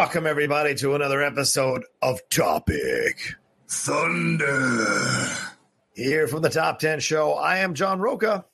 Welcome, 0.00 0.26
everybody, 0.26 0.74
to 0.76 0.94
another 0.94 1.22
episode 1.22 1.84
of 2.00 2.26
Topic 2.30 3.34
Thunder. 3.68 5.26
Here 5.92 6.26
from 6.26 6.40
the 6.40 6.48
Top 6.48 6.78
10 6.78 7.00
Show, 7.00 7.34
I 7.34 7.58
am 7.58 7.74
John 7.74 8.00
Roca. 8.00 8.46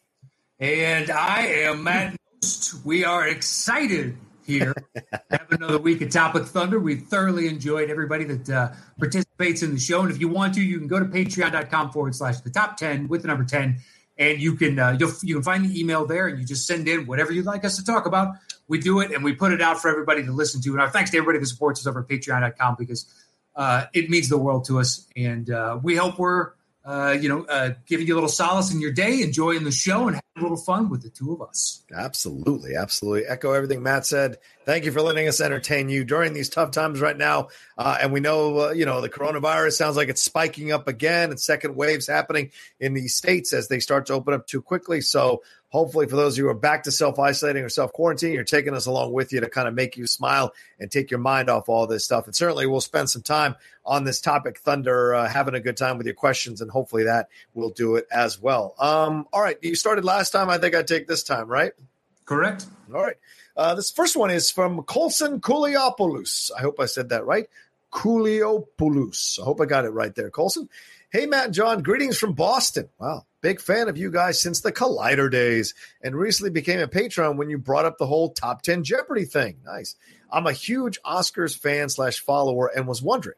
And 0.59 1.09
I 1.09 1.47
am 1.47 1.85
Matt 1.85 2.17
Nost. 2.43 2.85
We 2.85 3.05
are 3.05 3.29
excited 3.29 4.17
here 4.45 4.75
to 4.75 5.21
have 5.31 5.47
another 5.53 5.79
week 5.79 6.03
of 6.03 6.11
Topic 6.11 6.47
Thunder. 6.47 6.81
We 6.81 6.97
thoroughly 6.97 7.47
enjoyed 7.47 7.91
everybody 7.91 8.25
that 8.25 8.51
uh, 8.51 8.73
participates 8.99 9.63
in 9.63 9.73
the 9.73 9.81
show. 9.81 10.01
And 10.01 10.11
if 10.11 10.21
you 10.21 10.27
want 10.27 10.55
to, 10.55 10.61
you 10.61 10.79
can 10.81 10.89
go 10.89 10.99
to 10.99 11.07
patreon.com 11.07 11.93
forward 11.93 12.17
slash 12.17 12.41
the 12.41 12.51
top 12.51 12.77
10 12.77 13.07
with 13.07 13.23
the 13.23 13.29
number 13.29 13.45
10. 13.45 13.79
And 14.19 14.41
you 14.41 14.57
can 14.57 14.81
uh, 14.81 14.97
you'll, 14.99 15.13
you 15.23 15.35
can 15.35 15.45
find 15.45 15.65
the 15.65 15.79
email 15.79 16.07
there 16.07 16.27
and 16.27 16.41
you 16.41 16.45
just 16.45 16.67
send 16.67 16.89
in 16.89 17.07
whatever 17.07 17.33
you'd 17.33 17.47
like 17.47 17.65
us 17.65 17.77
to 17.77 17.85
talk 17.85 18.07
about. 18.07 18.35
We 18.69 18.79
do 18.79 19.01
it 19.01 19.13
and 19.13 19.23
we 19.23 19.35
put 19.35 19.53
it 19.53 19.61
out 19.61 19.81
for 19.81 19.89
everybody 19.89 20.25
to 20.25 20.33
listen 20.33 20.61
to. 20.63 20.71
And 20.71 20.81
our 20.81 20.91
thanks 20.91 21.11
to 21.11 21.19
everybody 21.19 21.39
that 21.39 21.47
supports 21.47 21.81
us 21.81 21.87
over 21.87 22.01
at 22.01 22.09
patreon.com 22.09 22.77
because 22.79 23.07
uh, 23.55 23.85
it 23.95 24.11
means 24.11 24.29
the 24.29 24.39
world 24.39 24.65
to 24.67 24.81
us. 24.81 25.07
And 25.17 25.51
uh, 25.51 25.79
we 25.83 25.97
hope 25.97 26.19
we're 26.19 26.53
uh, 26.87 27.19
you 27.21 27.29
know, 27.29 27.45
uh, 27.47 27.73
giving 27.85 28.07
you 28.07 28.15
a 28.15 28.17
little 28.17 28.29
solace 28.29 28.73
in 28.73 28.81
your 28.81 28.93
day, 28.93 29.21
enjoying 29.21 29.65
the 29.65 29.73
show, 29.73 30.07
and 30.07 30.15
having 30.15 30.23
a 30.39 30.41
little 30.41 30.57
fun 30.57 30.89
with 30.89 31.03
the 31.03 31.11
two 31.11 31.33
of 31.33 31.43
us. 31.43 31.83
Absolutely, 31.93 32.77
absolutely. 32.77 33.27
Echo 33.27 33.51
everything 33.51 33.83
Matt 33.83 34.07
said. 34.07 34.39
Thank 34.65 34.85
you 34.85 34.93
for 34.93 35.03
letting 35.03 35.27
us 35.27 35.41
entertain 35.41 35.89
you 35.89 36.05
during 36.05 36.33
these 36.33 36.49
tough 36.49 36.71
times 36.71 37.01
right 37.01 37.17
now. 37.17 37.49
Uh, 37.77 37.99
and 38.01 38.13
we 38.13 38.21
know, 38.21 38.69
uh, 38.69 38.71
you 38.71 38.87
know, 38.87 39.01
the 39.01 39.09
coronavirus 39.09 39.73
sounds 39.73 39.97
like 39.97 40.09
it's 40.09 40.23
spiking 40.23 40.71
up 40.71 40.87
again, 40.87 41.31
and 41.31 41.41
second 41.41 41.75
waves 41.75 42.07
happening 42.07 42.53
in 42.79 42.95
these 42.95 43.17
states 43.17 43.53
as 43.53 43.67
they 43.67 43.81
start 43.81 44.07
to 44.07 44.13
open 44.13 44.33
up 44.33 44.47
too 44.47 44.63
quickly. 44.63 45.01
So 45.01 45.43
hopefully 45.77 46.07
for 46.07 46.17
those 46.17 46.33
of 46.35 46.39
you 46.39 46.45
who 46.45 46.51
are 46.51 46.55
back 46.55 46.85
to 46.85 46.91
self-isolating 46.91 47.63
or 47.63 47.69
self-quarantine 47.69 48.33
you're 48.33 48.45
taking 48.45 48.75
us 48.75 48.87
along 48.87 49.13
with 49.13 49.31
you 49.31 49.41
to 49.41 49.49
kind 49.51 49.69
of 49.69 49.75
make 49.75 49.95
you 49.97 50.07
smile 50.07 50.55
and 50.81 50.91
take 50.91 51.11
your 51.11 51.21
mind 51.21 51.51
off 51.51 51.69
all 51.69 51.87
this 51.87 52.03
stuff. 52.03 52.25
And 52.25 52.35
certainly 52.35 52.67
we'll 52.67 52.81
spend 52.81 53.11
some 53.11 53.21
time 53.21 53.57
on 53.85 54.05
this 54.05 54.21
topic 54.21 54.59
thunder 54.59 55.15
uh, 55.15 55.29
having 55.29 55.55
a 55.55 55.61
good 55.61 55.77
time 55.77 55.99
with 55.99 56.07
your 56.07 56.15
questions 56.15 56.63
and 56.63 56.71
hopefully 56.71 57.05
that 57.05 57.29
will 57.53 57.69
do 57.69 57.97
it 57.97 58.07
as 58.11 58.41
well. 58.41 58.75
Um, 58.79 59.29
all 59.35 59.43
right 59.43 59.59
you 59.61 59.75
started 59.75 60.05
last 60.05 60.31
time. 60.31 60.49
I 60.49 60.57
think 60.57 60.75
i 60.75 60.83
take 60.83 61.07
this 61.07 61.23
time 61.23 61.47
right? 61.47 61.73
Correct. 62.25 62.67
all 62.95 63.03
right. 63.03 63.17
Uh, 63.55 63.75
this 63.75 63.91
first 63.91 64.17
one 64.17 64.31
is 64.31 64.51
from 64.51 64.83
colson 64.85 65.41
Kouliopoulos. 65.41 66.51
i 66.59 66.63
hope 66.63 66.81
i 66.81 66.87
said 66.87 67.11
that 67.11 67.27
right. 67.27 67.49
Kouliopoulos. 67.93 69.39
i 69.41 69.45
hope 69.45 69.61
i 69.61 69.67
got 69.67 69.85
it 69.85 69.91
right 69.91 70.15
there 70.15 70.31
colson 70.31 70.71
hey 71.13 71.27
matt 71.27 71.47
and 71.47 71.55
john 71.55 71.83
greetings 71.83 72.19
from 72.19 72.33
boston 72.33 72.89
wow 72.99 73.25
Big 73.47 73.61
fan 73.61 73.89
of 73.89 73.97
you 73.97 74.11
guys 74.11 74.41
since 74.41 74.61
the 74.61 74.73
Collider 74.73 75.31
days 75.31 75.73
and 76.03 76.17
recently 76.17 76.51
became 76.51 76.81
a 76.81 76.89
patron 76.89 77.37
when 77.37 77.49
you 77.49 77.59
brought 77.59 77.85
up 77.85 77.97
the 77.97 78.07
whole 78.09 78.31
top 78.31 78.61
10 78.63 78.83
Jeopardy 78.83 79.25
thing. 79.25 79.59
Nice. 79.65 79.95
I'm 80.33 80.49
a 80.49 80.53
huge 80.53 80.99
Oscars 81.07 81.57
fan 81.57 81.89
slash 81.89 82.19
follower 82.19 82.67
and 82.75 82.89
was 82.89 83.01
wondering 83.01 83.37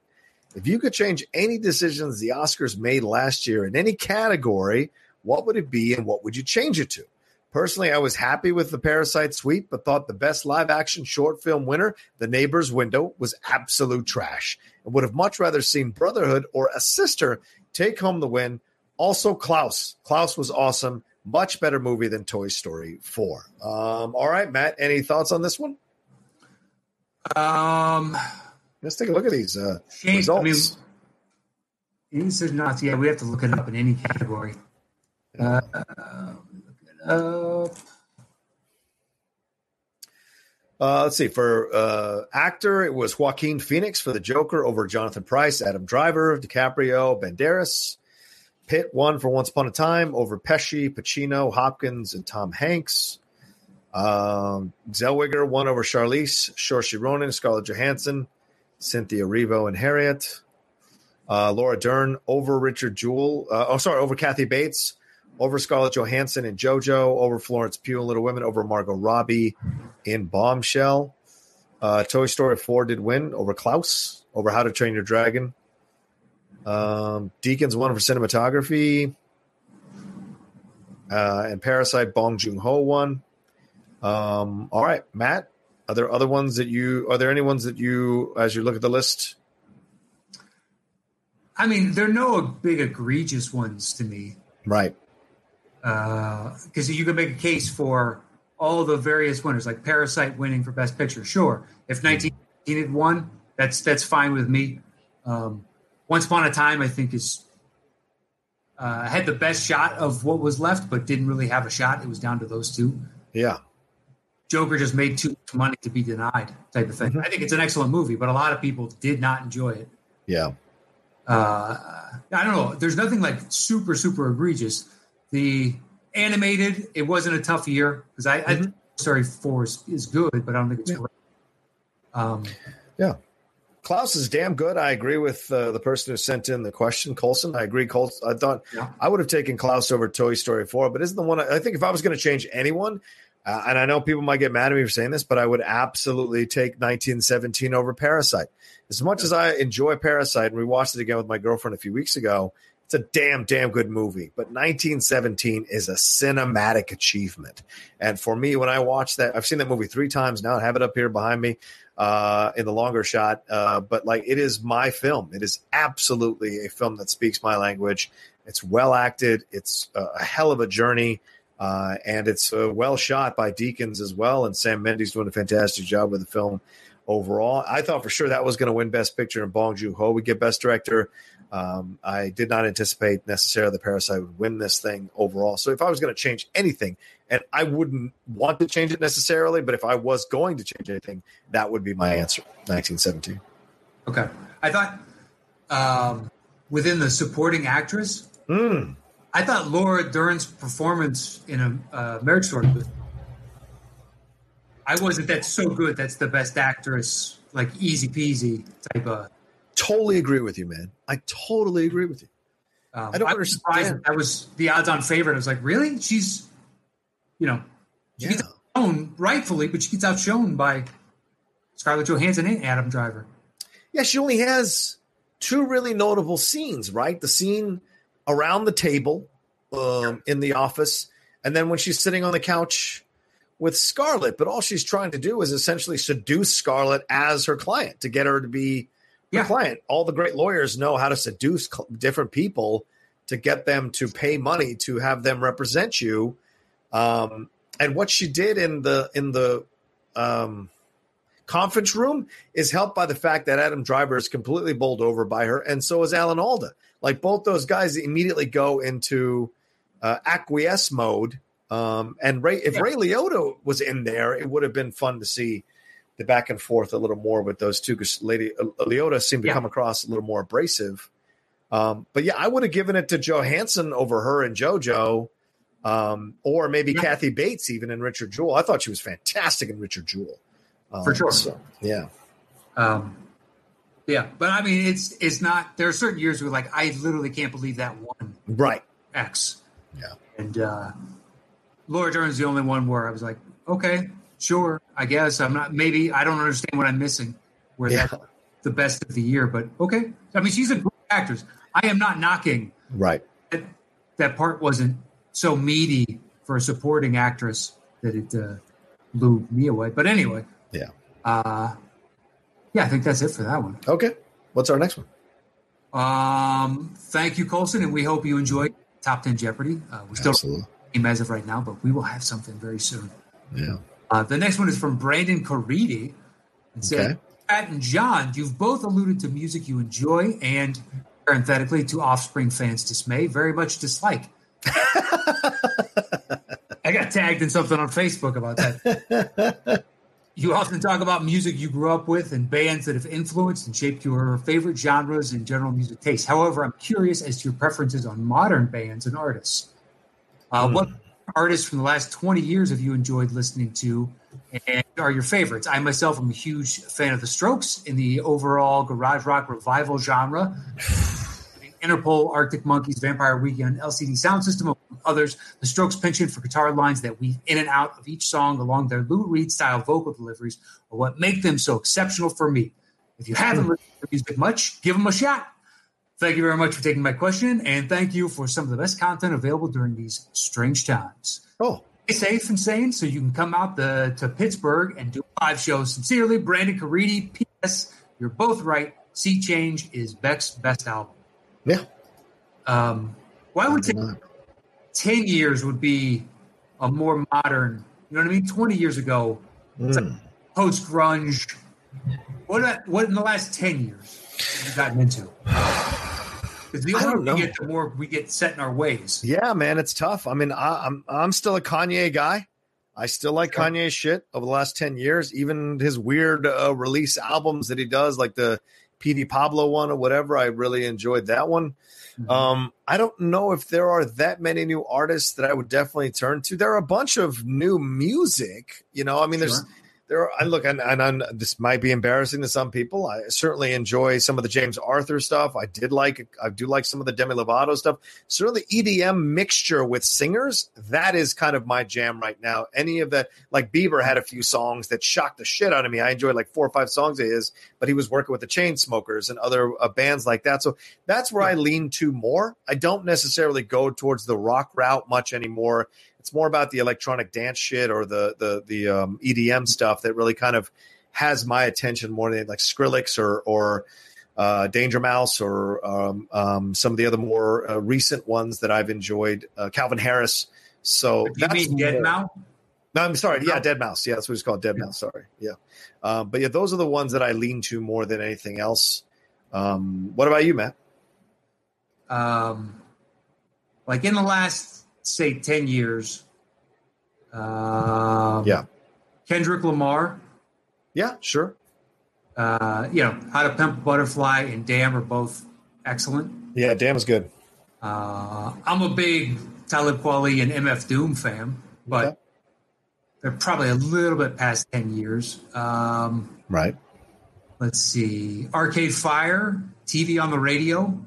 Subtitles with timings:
[0.54, 4.90] if you could change any decisions the Oscars made last year in any category,
[5.24, 7.04] what would it be and what would you change it to?
[7.50, 11.42] Personally, I was happy with the Parasite sweep, but thought the best live action short
[11.42, 16.44] film winner, The Neighbor's Window, was absolute trash and would have much rather seen Brotherhood
[16.52, 17.40] or A Sister
[17.72, 18.60] take home the win
[18.98, 19.94] also, Klaus.
[20.02, 21.04] Klaus was awesome.
[21.24, 23.44] Much better movie than Toy Story 4.
[23.62, 25.76] Um, all right, Matt, any thoughts on this one?
[27.36, 28.16] Um,
[28.82, 30.76] Let's take a look at these uh, Shane, results.
[32.12, 32.82] I mean, these are not.
[32.82, 34.54] Yeah, we have to look it up in any category.
[35.38, 35.60] Uh,
[37.04, 37.76] up.
[40.80, 41.28] Uh, let's see.
[41.28, 46.38] For uh, actor, it was Joaquin Phoenix for the Joker over Jonathan Pryce, Adam Driver,
[46.38, 47.96] DiCaprio, Banderas.
[48.68, 53.18] Pitt won for Once Upon a Time over Pesci, Pacino, Hopkins, and Tom Hanks.
[53.92, 58.28] Um, Zellweger won over Charlize, Saoirse Ronan, Scarlett Johansson,
[58.78, 60.42] Cynthia Erivo, and Harriet.
[61.28, 63.46] Uh, Laura Dern over Richard Jewell.
[63.50, 64.94] Uh, oh, sorry, over Kathy Bates,
[65.38, 69.56] over Scarlett Johansson and JoJo, over Florence Pugh and Little Women, over Margot Robbie
[70.04, 71.14] in Bombshell.
[71.80, 75.54] Uh, Toy Story 4 did win over Klaus, over How to Train Your Dragon.
[76.66, 79.14] Um, Deakins won for cinematography.
[81.10, 83.22] Uh, and Parasite Bong Joon Ho won.
[84.02, 85.50] Um, all right, Matt.
[85.88, 87.08] Are there other ones that you?
[87.10, 89.36] Are there any ones that you, as you look at the list?
[91.56, 94.36] I mean, there are no big egregious ones to me
[94.68, 94.94] Right.
[95.82, 98.22] Because you can make a case for
[98.58, 101.24] all the various winners, like Parasite winning for Best Picture.
[101.24, 104.80] Sure, if 1918 had won, that's that's fine with me.
[105.24, 105.64] Um,
[106.08, 107.44] Once Upon a Time, I think is
[108.78, 112.02] uh, had the best shot of what was left, but didn't really have a shot.
[112.02, 113.00] It was down to those two.
[113.32, 113.58] Yeah.
[114.48, 117.12] Joker just made too much money to be denied, type of thing.
[117.12, 117.24] Mhm.
[117.24, 119.88] I think it's an excellent movie, but a lot of people did not enjoy it.
[120.26, 120.52] Yeah.
[121.26, 121.76] Uh,
[122.32, 122.74] I don't know.
[122.74, 124.88] There's nothing like super, super egregious.
[125.30, 125.74] The
[126.14, 130.30] animated, it wasn't a tough year because I, I think Story Four is, is good,
[130.32, 130.96] but I don't think it's Yeah.
[130.96, 131.10] great.
[132.14, 132.44] Um,
[133.82, 134.76] Klaus is damn good.
[134.76, 137.56] I agree with uh, the person who sent in the question, Colson.
[137.56, 137.86] I agree.
[137.86, 138.28] Colson.
[138.28, 138.90] I thought Yeah.
[139.00, 141.58] I would have taken Klaus over Toy Story 4, but isn't the one I, I
[141.58, 143.00] think if I was going to change anyone,
[143.46, 145.46] uh, and I know people might get mad at me for saying this, but I
[145.46, 148.48] would absolutely take 1917 over Parasite.
[148.90, 151.78] As much as I enjoy Parasite, and we watched it again with my girlfriend a
[151.78, 152.52] few weeks ago,
[152.88, 154.32] it's a damn, damn good movie.
[154.34, 157.62] But 1917 is a cinematic achievement.
[158.00, 160.56] And for me, when I watch that, I've seen that movie three times now.
[160.56, 161.58] I have it up here behind me
[161.98, 163.42] uh, in the longer shot.
[163.50, 165.28] Uh, but like, it is my film.
[165.34, 168.10] It is absolutely a film that speaks my language.
[168.46, 169.44] It's well acted.
[169.52, 171.20] It's a, hell of a journey.
[171.60, 175.32] Uh, and it's uh, well shot by Deakins as well, and Sam Mendes doing a
[175.32, 176.62] fantastic job with the film
[177.08, 177.64] overall.
[177.68, 180.12] I thought for sure that was going to win Best Picture, and Bong Joon Ho
[180.12, 181.10] would get Best Director.
[181.50, 185.56] Um, I did not anticipate necessarily the Parasite would win this thing overall.
[185.56, 186.96] So if I was going to change anything,
[187.30, 190.90] and I wouldn't want to change it necessarily, but if I was going to change
[190.90, 192.42] anything, that would be my answer.
[192.66, 193.40] 1917.
[194.06, 194.28] Okay,
[194.62, 194.98] I thought
[195.70, 196.30] um,
[196.70, 198.96] within the supporting actress, Mm.
[199.34, 202.88] I thought Laura Dern's performance in a uh, Marriage Story was.
[204.86, 205.98] I wasn't that so good.
[205.98, 209.28] That's the best actress, like easy peasy type of.
[209.78, 210.90] Totally agree with you, man.
[211.06, 212.28] I totally agree with you.
[212.92, 214.02] Um, I don't was understand.
[214.04, 215.34] that, was the odds-on favorite.
[215.34, 216.00] I was like, really?
[216.00, 216.46] She's,
[217.38, 217.62] you know,
[218.18, 218.30] she Yeah.
[218.32, 218.42] gets
[218.74, 220.84] outshone rightfully, but she gets outshone by
[221.76, 223.24] Scarlett Johansson and Adam Driver.
[223.92, 224.96] Yeah, she only has
[225.38, 227.20] two really notable scenes, right?
[227.20, 227.80] The scene
[228.26, 229.28] around the table
[229.72, 231.06] um, in the office,
[231.44, 233.04] and then when she's sitting on the couch
[233.60, 234.36] with Scarlett.
[234.38, 238.26] But all she's trying to do is essentially seduce Scarlett as her client to get
[238.26, 238.88] her to be
[239.30, 239.44] Yeah.
[239.44, 239.80] client.
[239.88, 242.84] All the great lawyers know how to seduce different people
[243.26, 246.36] to get them to pay money to have them represent you.
[246.92, 249.64] Um, and what she did in the in the
[250.16, 250.70] um,
[251.46, 255.44] conference room is helped by the fact that Adam Driver is completely bowled over by
[255.44, 256.72] her, and so is Alan Alda.
[257.00, 259.50] Like both those guys immediately go into
[260.02, 261.38] uh, acquiesce mode.
[261.70, 262.80] Um, and Ray, if Yeah.
[262.80, 265.64] Ray Liotta was in there, it would have been fun to see
[266.18, 267.94] the back and forth a little more with those two.
[267.94, 269.54] Because Lady uh, Liotta seemed to Yeah.
[269.54, 271.08] come across a little more abrasive.
[271.72, 275.28] Um, but yeah, I would have given it to Johansson over her and JoJo,
[275.84, 277.00] um, or maybe Yeah.
[277.02, 278.54] Kathy Bates even in Richard Jewell.
[278.54, 280.38] I thought she was fantastic in Richard Jewell.
[280.92, 281.30] Um, For sure.
[281.32, 282.08] so, yeah.
[282.76, 283.16] Um,
[284.06, 285.76] yeah, but I mean, it's it's not.
[285.76, 288.82] There are certain years where, like, I literally can't believe that one Right.
[289.12, 289.60] X.
[289.98, 290.14] Yeah.
[290.38, 290.92] And uh,
[291.88, 293.36] Laura Dern's the only one where I was like,
[293.66, 295.72] okay, sure, I guess I'm not.
[295.72, 297.36] Maybe I don't understand what I'm missing.
[297.76, 298.06] Where Yeah.
[298.08, 298.22] that's
[298.62, 300.12] the best of the year, but okay.
[300.34, 301.44] I mean, she's a great actress.
[301.74, 303.22] I am not knocking Right.
[303.50, 303.62] that.
[304.16, 304.96] That part wasn't
[305.30, 307.72] so meaty for a supporting actress
[308.02, 308.56] that it uh,
[309.14, 309.90] blew me away.
[309.90, 310.88] But anyway, Yeah.
[311.24, 311.76] uh,
[312.72, 313.78] yeah, I think that's it for that one.
[313.86, 314.16] Okay.
[314.54, 315.06] What's our next one?
[315.92, 318.68] Um, thank you, Colson, and we hope you enjoy
[319.02, 319.80] Top Ten Jeopardy.
[319.92, 320.66] Uh, we still Absolutely.
[321.04, 323.08] as of right now, but we will have something very soon.
[323.54, 323.76] Yeah.
[324.10, 326.14] Uh, the next one is from Brandon Caridi.
[326.76, 327.18] It said, Okay.
[327.48, 330.78] Pat and John, you've both alluded to music you enjoy and,
[331.26, 334.24] parenthetically, to Offspring fans' dismay, very much dislike.
[336.84, 339.84] I got tagged in something on Facebook about that.
[340.34, 343.74] you often talk about music you grew up with and bands that have influenced and
[343.74, 346.26] shaped your favorite genres and general music taste.
[346.26, 349.70] However, I'm curious as to your preferences on modern bands and artists.
[350.52, 350.88] Uh, What
[351.34, 354.08] artists from the last 20 years have you enjoyed listening to
[354.66, 355.66] and are your favorites?
[355.66, 359.98] I myself am a huge fan of The Strokes in the overall garage rock revival
[359.98, 360.56] genre.
[361.82, 365.36] Interpol, Arctic Monkeys, Vampire Weekend, LCD Sound System, among others.
[365.60, 368.88] The Strokes' penchant for guitar lines that weave in and out of each song along
[368.88, 370.58] their Lou Reed style vocal deliveries
[370.90, 372.72] are what make them so exceptional for me.
[373.18, 373.70] If you haven't hmm.
[373.70, 375.48] listened to music much, give them a shot.
[376.20, 378.76] Thank you very much for taking my question, and thank you for some of the
[378.76, 381.46] best content available during these strange times.
[381.60, 385.22] Oh, Stay safe and sane so you can come out the, to Pittsburgh and do
[385.42, 385.92] live shows.
[385.94, 387.32] Sincerely, Brandon Caridi.
[387.32, 387.94] P.S.
[388.18, 388.94] You're both right.
[389.12, 391.14] Sea Change is Beck's best album.
[391.66, 391.84] yeah.
[392.66, 393.14] Um,
[393.54, 394.22] well, I would say Undeniable.
[394.94, 396.24] 10 years would be
[396.80, 398.46] a more modern, you know what I mean?
[398.46, 399.38] 20 years ago,
[399.80, 400.18] Mm.
[400.56, 401.54] post grunge.
[402.46, 404.24] What, what in the last 10 years
[404.64, 405.28] have you gotten into?
[406.70, 409.22] Because the older we get, the more we get set in our ways.
[409.24, 410.26] Yeah, man, it's tough.
[410.26, 412.46] I mean, I, I'm I'm still a Kanye guy.
[412.96, 413.64] I still like Sure.
[413.64, 415.32] Kanye shit over the last ten years.
[415.34, 418.60] Even his weird uh, release albums that he does, like the
[419.00, 420.36] PD Pablo one or whatever.
[420.36, 421.76] I really enjoyed that one.
[422.20, 422.28] Mhm.
[422.30, 426.10] Um, I don't know if there are that many new artists that I would definitely
[426.10, 426.56] turn to.
[426.56, 428.84] There are a bunch of new music.
[428.92, 429.68] You know, I mean, there's Sure.
[430.08, 433.06] There are, I look and, and I'm, this might be embarrassing to some people.
[433.06, 435.54] I certainly enjoy some of the James Arthur stuff.
[435.54, 437.98] I did like I do like some of the Demi Lovato stuff.
[438.26, 442.66] Certainly EDM mixture with singers that is kind of my jam right now.
[442.74, 445.92] Any of that like Bieber had a few songs that shocked the shit out of
[445.92, 446.00] me.
[446.00, 448.46] I enjoyed like four or five songs of his, but he was working with the
[448.46, 450.62] Chainsmokers and other uh, bands like that.
[450.62, 452.56] So that's where I lean to more.
[452.66, 455.88] I don't necessarily go towards the rock route much anymore.
[456.28, 460.12] It's more about the electronic dance shit or the the the um, EDM stuff that
[460.14, 460.70] really kind of
[461.10, 463.86] has my attention more than like Skrillex or or
[464.36, 468.70] uh, Danger Mouse or um, um, some of the other more uh, recent ones that
[468.70, 469.46] I've enjoyed.
[469.56, 470.48] Uh, Calvin Harris
[470.82, 472.28] So you mean Dead Mouse?
[472.94, 473.40] No, I'm sorry.
[473.46, 474.06] Yeah, Dead Mouse.
[474.06, 474.60] Yeah, that's what it's called.
[474.60, 474.84] Dead Yeah.
[474.84, 474.98] Mouse.
[474.98, 475.24] Sorry.
[475.40, 475.52] Yeah.
[476.02, 479.02] Um, but yeah, those are the ones that I lean to more than anything else.
[479.50, 480.74] Um, what about you, Matt?
[482.10, 482.82] Um,
[483.86, 486.24] like in the last say ten years.
[487.32, 488.64] Um, Yeah.
[489.28, 490.20] Kendrick Lamar.
[490.94, 491.54] Yeah, sure.
[492.36, 495.44] Uh, you know, How to Pimp a Butterfly and Damn are both
[495.84, 496.32] excellent.
[496.54, 497.30] Yeah, damn is good.
[497.82, 499.36] Uh, I'm a big
[499.68, 502.16] Talib Kweli and MF Doom fan, but Okay.
[503.22, 505.40] they're probably a little bit past 10 years.
[505.54, 506.76] Um, Right.
[507.60, 508.48] let's see.
[508.54, 510.98] Arcade Fire, TV on the radio,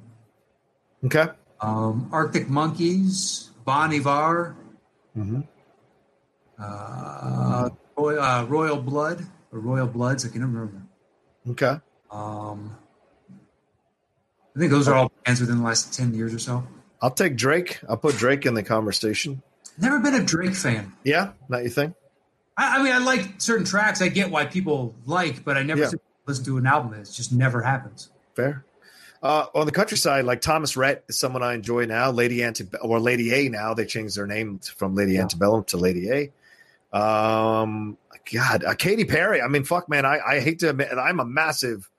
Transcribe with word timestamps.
Okay. 1.05 1.27
um, 1.59 2.09
Arctic 2.11 2.49
Monkeys, 2.49 3.50
Bon 3.65 3.93
Iver, 3.93 4.55
hmm 5.13 5.41
uh, 6.59 7.69
Roy- 7.97 8.17
uh, 8.19 8.45
Royal 8.45 8.77
Blood, 8.77 9.25
or 9.51 9.59
Royal 9.59 9.87
Bloods, 9.87 10.25
I 10.25 10.29
can 10.29 10.41
never 10.41 10.51
remember. 10.51 10.81
Okay. 11.49 11.79
Um, 12.11 12.77
I 14.55 14.59
think 14.59 14.71
those 14.71 14.87
are 14.87 14.95
all 14.95 15.11
bands 15.25 15.41
within 15.41 15.57
the 15.57 15.63
last 15.63 15.93
10 15.93 16.13
years 16.13 16.33
or 16.33 16.39
so. 16.39 16.67
I'll 17.01 17.09
take 17.11 17.35
Drake. 17.35 17.79
I'll 17.89 17.97
put 17.97 18.15
Drake 18.17 18.45
in 18.45 18.53
the 18.53 18.63
conversation. 18.63 19.41
Never 19.79 19.99
been 19.99 20.13
a 20.13 20.23
Drake 20.23 20.53
fan. 20.55 20.93
Yeah, 21.03 21.31
not 21.49 21.61
your 21.61 21.71
thing. 21.71 21.95
I, 22.57 22.77
I 22.77 22.83
mean, 22.83 22.93
I 22.93 22.99
like 22.99 23.39
certain 23.39 23.65
tracks. 23.65 24.01
I 24.01 24.09
get 24.09 24.29
why 24.29 24.45
people 24.45 24.93
like, 25.05 25.43
but 25.43 25.57
I 25.57 25.63
never 25.63 25.81
Yeah. 25.81 25.89
listen 26.27 26.45
to 26.45 26.57
an 26.57 26.67
album. 26.67 26.93
It 26.93 27.09
just 27.11 27.31
never 27.33 27.61
happens. 27.61 28.09
Fair. 28.35 28.65
Uh, 29.21 29.45
on 29.53 29.65
the 29.67 29.71
countryside, 29.71 30.25
like 30.25 30.41
Thomas 30.41 30.75
Rhett 30.75 31.03
is 31.07 31.19
someone 31.19 31.43
I 31.43 31.53
enjoy 31.53 31.85
now. 31.85 32.09
Lady 32.09 32.43
Ante 32.43 32.65
or 32.81 32.99
Lady 32.99 33.31
A 33.33 33.49
now. 33.49 33.73
They 33.75 33.85
changed 33.85 34.17
their 34.17 34.25
name 34.25 34.59
from 34.59 34.95
Lady 34.95 35.13
Yeah. 35.13 35.21
Antebellum 35.21 35.63
to 35.65 35.77
Lady 35.77 36.09
A. 36.09 36.97
Um, 36.97 37.97
God, 38.33 38.63
uh, 38.63 38.73
Katy 38.73 39.05
Perry. 39.05 39.41
I 39.41 39.47
mean, 39.47 39.63
fuck, 39.63 39.87
man. 39.89 40.05
I, 40.05 40.19
I 40.19 40.39
hate 40.39 40.59
to 40.59 40.69
admit, 40.71 40.89
I'm 40.97 41.19
a 41.19 41.25
massive, 41.25 41.89